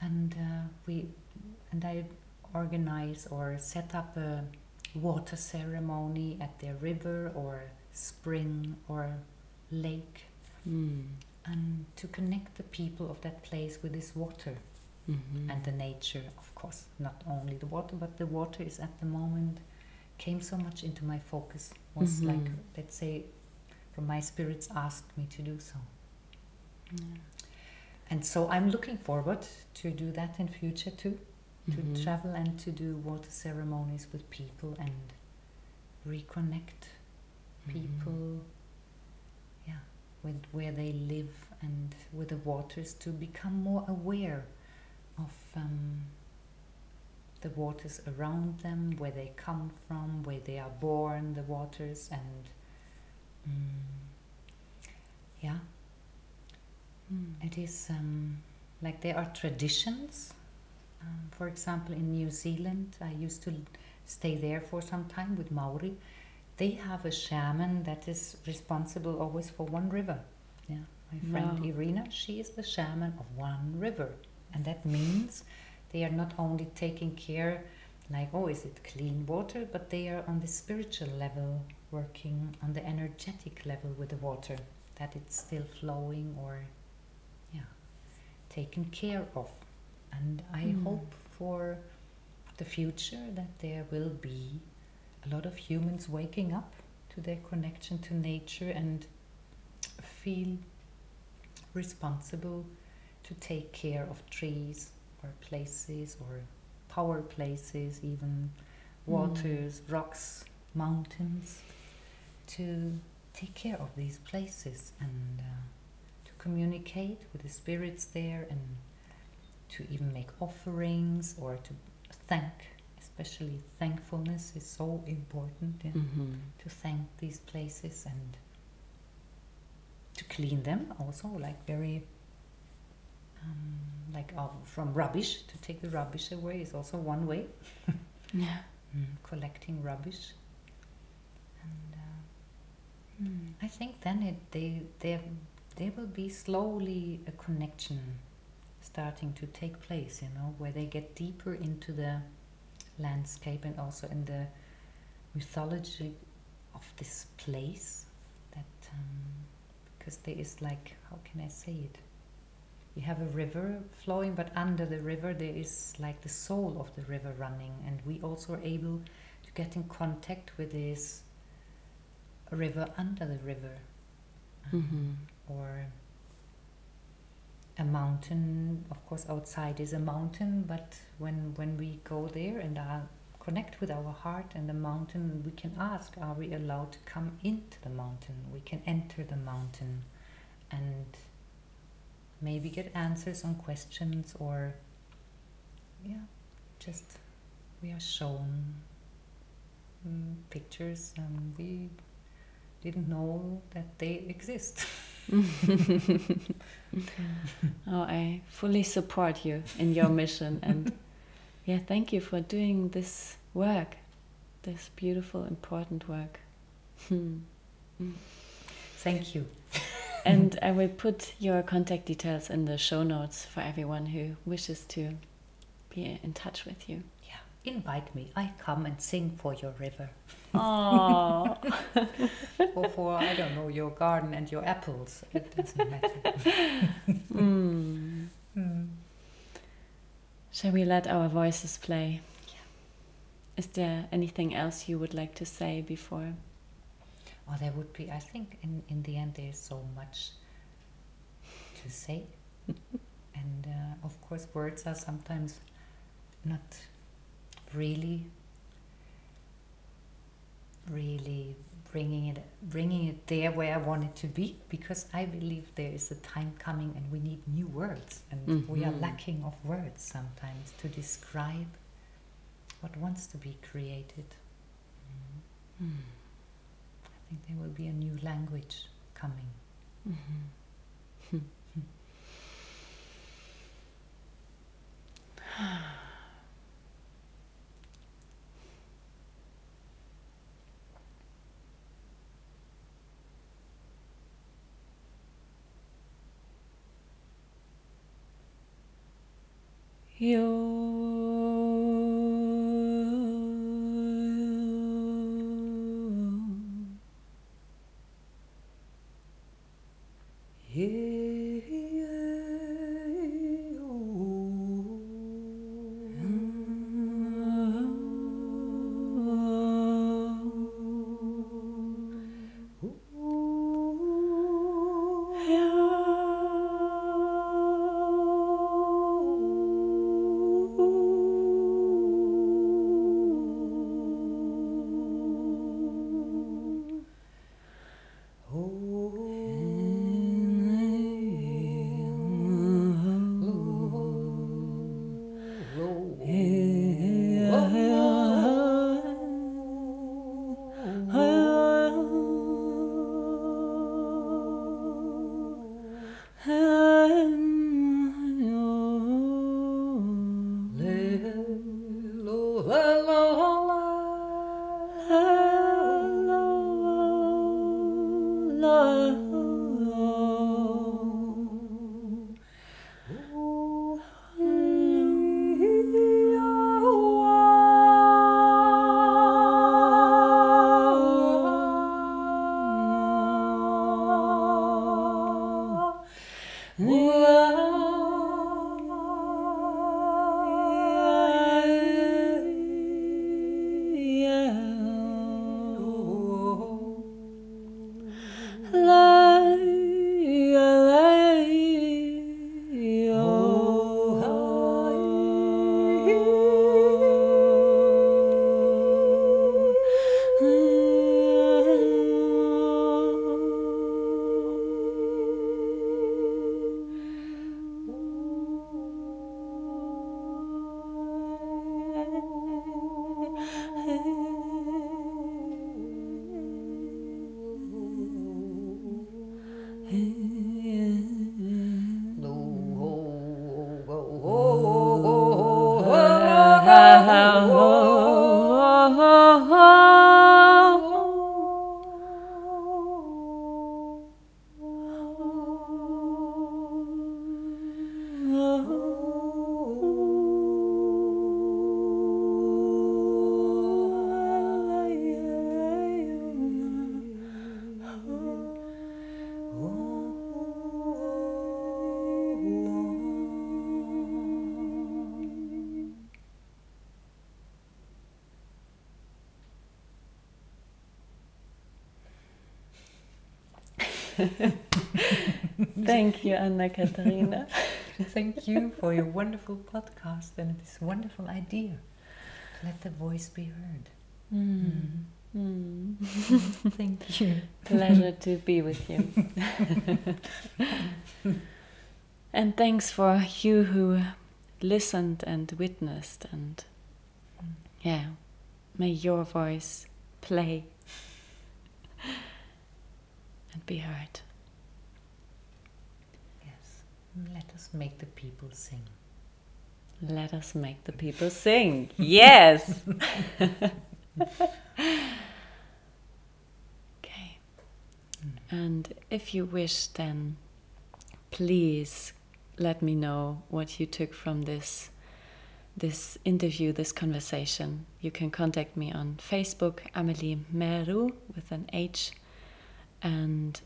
[0.00, 1.06] and uh, we,
[1.70, 2.04] and I
[2.52, 4.44] organize or set up a
[4.94, 7.62] water ceremony at their river or
[7.92, 9.18] spring or
[9.70, 10.24] lake,
[10.68, 11.06] Mm.
[11.46, 14.56] and to connect the people of that place with this water
[15.08, 15.48] Mhm.
[15.48, 19.06] and the nature, of course, not only the water, but the water is at the
[19.06, 19.58] moment
[20.18, 21.72] came so much into my focus.
[21.94, 22.26] Was Mhm.
[22.30, 23.24] like, let's say,
[23.94, 25.78] from my spirits asked me to do so.
[26.92, 27.16] Yeah.
[28.10, 31.18] And so I'm looking forward to do that in future too,
[31.70, 32.02] to Mhm.
[32.02, 35.12] travel and to do water ceremonies with people and
[36.06, 36.82] reconnect
[37.66, 37.72] Mhm.
[37.72, 38.40] people,
[39.66, 39.80] yeah,
[40.22, 44.44] with where they live and with the waters to become more aware
[45.18, 46.06] of um,
[47.42, 52.50] the waters around them, where they come from, where they are born, the waters, and
[53.48, 53.80] mm,
[55.40, 55.58] yeah,
[57.12, 57.34] Mm.
[57.42, 58.38] it is um,
[58.82, 60.32] like there are traditions.
[61.02, 63.54] Um, for example, in New Zealand, I used to
[64.06, 65.94] stay there for some time with Maori.
[66.56, 70.20] They have a shaman that is responsible always for one river.
[70.68, 71.64] Yeah, my friend Wow.
[71.64, 74.10] Irina, she is the shaman of one river,
[74.54, 75.44] and that means
[75.92, 77.64] they are not only taking care,
[78.10, 82.72] like oh, is it clean water, but they are on the spiritual level, working on
[82.72, 84.56] the energetic level with the water,
[84.96, 86.58] that it's still flowing or
[87.52, 87.60] yeah,
[88.48, 89.50] taken care of.
[90.12, 90.82] And I Mm.
[90.84, 91.78] hope for
[92.56, 94.60] the future that there will be
[95.24, 96.72] a lot of humans waking up
[97.10, 99.06] to their connection to nature and
[100.02, 100.58] feel
[101.74, 102.66] responsible
[103.24, 104.90] to take care of trees
[105.22, 106.40] or places or
[106.88, 108.50] power places, even
[109.06, 110.44] waters, rocks,
[110.74, 111.62] mountains,
[112.46, 112.98] to
[113.32, 115.42] take care of these places and uh,
[116.24, 118.60] to communicate with the spirits there and
[119.68, 121.72] to even make offerings or to
[122.26, 122.52] thank,
[123.00, 125.80] especially thankfulness is so important.
[125.84, 126.38] yeah, Mhm.
[126.62, 128.36] To thank these places and
[130.16, 132.02] to clean them also, like very,
[133.44, 133.78] um,
[134.14, 137.46] like uh, from rubbish, to take the rubbish away is also one way.
[138.32, 138.58] Yeah.
[138.96, 140.34] Mm, collecting rubbish.
[141.62, 143.52] And uh, Mm.
[143.60, 145.20] I think then it, they, there,
[145.76, 148.00] there will be slowly a connection
[148.80, 152.22] starting to take place, you know, where they get deeper into the
[152.98, 154.46] landscape and also in the
[155.34, 156.14] mythology
[156.74, 158.06] of this place.
[158.52, 159.44] That um,
[159.98, 161.98] because there is like, how can I say it?
[163.00, 166.94] You have a river flowing, but under the river there is like the soul of
[166.96, 169.00] the river running, and we also are able
[169.46, 171.22] to get in contact with this
[172.50, 173.78] river under the river,
[174.66, 175.14] um, Mhm.
[175.56, 175.86] or
[177.78, 178.84] a mountain.
[178.90, 183.80] Of course, outside is a mountain, but when when we go there and are connect
[183.80, 187.80] with our heart and the mountain, we can ask: Are we allowed to come into
[187.80, 188.36] the mountain?
[188.52, 190.04] We can enter the mountain,
[190.70, 191.16] and
[192.40, 194.74] maybe get answers on questions or
[196.04, 196.16] yeah,
[196.78, 197.18] just
[197.82, 198.74] we are shown
[200.06, 201.90] mm, pictures and we
[202.82, 204.86] didn't know that they exist.
[207.86, 210.58] Oh, I fully support you in your mission.
[210.62, 210.92] And
[211.64, 213.96] yeah, thank you for doing this work,
[214.62, 216.40] this beautiful, important work.
[217.08, 217.38] Hmm.
[218.96, 219.46] Thank you.
[220.24, 224.84] And I will put your contact details in the show notes for everyone who wishes
[224.86, 225.16] to
[225.88, 227.02] be in touch with you.
[227.24, 228.32] Yeah, invite me.
[228.36, 230.10] I come and sing for your river,
[230.54, 231.56] Oh,
[232.74, 235.22] or for I don't know your garden and your apples.
[235.32, 236.08] It doesn't matter.
[237.32, 238.26] mm.
[238.56, 238.88] Mm.
[240.52, 242.20] Shall we let our voices play?
[243.56, 246.34] Is there anything else you would like to say before?
[247.50, 248.10] Oh, there would be.
[248.10, 250.30] I think in in the end there's so much
[251.82, 252.22] to say,
[253.34, 255.58] and uh, of course words are sometimes
[256.44, 256.60] not
[257.74, 258.24] really
[260.90, 261.54] really
[261.92, 265.92] bringing it bringing it there where I want it to be because I believe there
[265.92, 269.00] is a time coming and we need new words and we are Mhm.
[269.00, 271.66] lacking of words sometimes to describe
[272.80, 274.34] what wants to be created.
[275.80, 275.86] Mm.
[275.86, 275.96] Mm
[277.30, 279.50] think there will be a new language coming.
[281.32, 281.38] Mm-hmm.
[300.18, 300.99] you
[475.84, 477.46] Thank you, Anna Katharina.
[478.02, 481.78] Thank you for your wonderful podcast and this wonderful idea.
[482.62, 483.90] Let the voice be heard.
[484.34, 485.04] Mm.
[485.36, 485.96] Mm.
[486.76, 487.36] Thank you.
[487.64, 489.12] Pleasure to be with you.
[492.32, 494.02] and thanks for you who
[494.62, 496.64] listened and witnessed and
[497.82, 498.06] yeah,
[498.76, 499.86] may your voice
[500.20, 500.64] play
[503.52, 504.20] and be heard.
[506.44, 506.82] Yes.
[507.34, 508.84] Let us make the people sing.
[510.02, 511.90] Let us make the people sing.
[511.96, 512.82] Yes.
[513.40, 513.72] okay.
[518.50, 520.36] And if you wish, then
[521.30, 522.12] please
[522.58, 524.90] let me know what you took from this
[525.76, 527.86] this interview, this conversation.
[528.00, 532.12] You can contact me on Facebook, Amelie Meru with an H,
[533.02, 533.60] and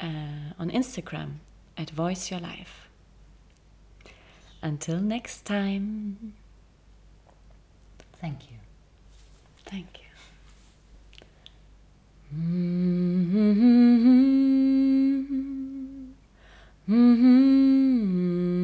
[0.00, 1.36] uh, on Instagram
[1.76, 2.88] at Voice Your Life.
[4.62, 6.34] Until next time.
[8.20, 8.56] Thank you.
[9.66, 10.04] Thank you.
[12.34, 13.52] Mm-hmm.
[16.88, 16.94] Mm-hmm.
[16.94, 18.63] mm-hmm.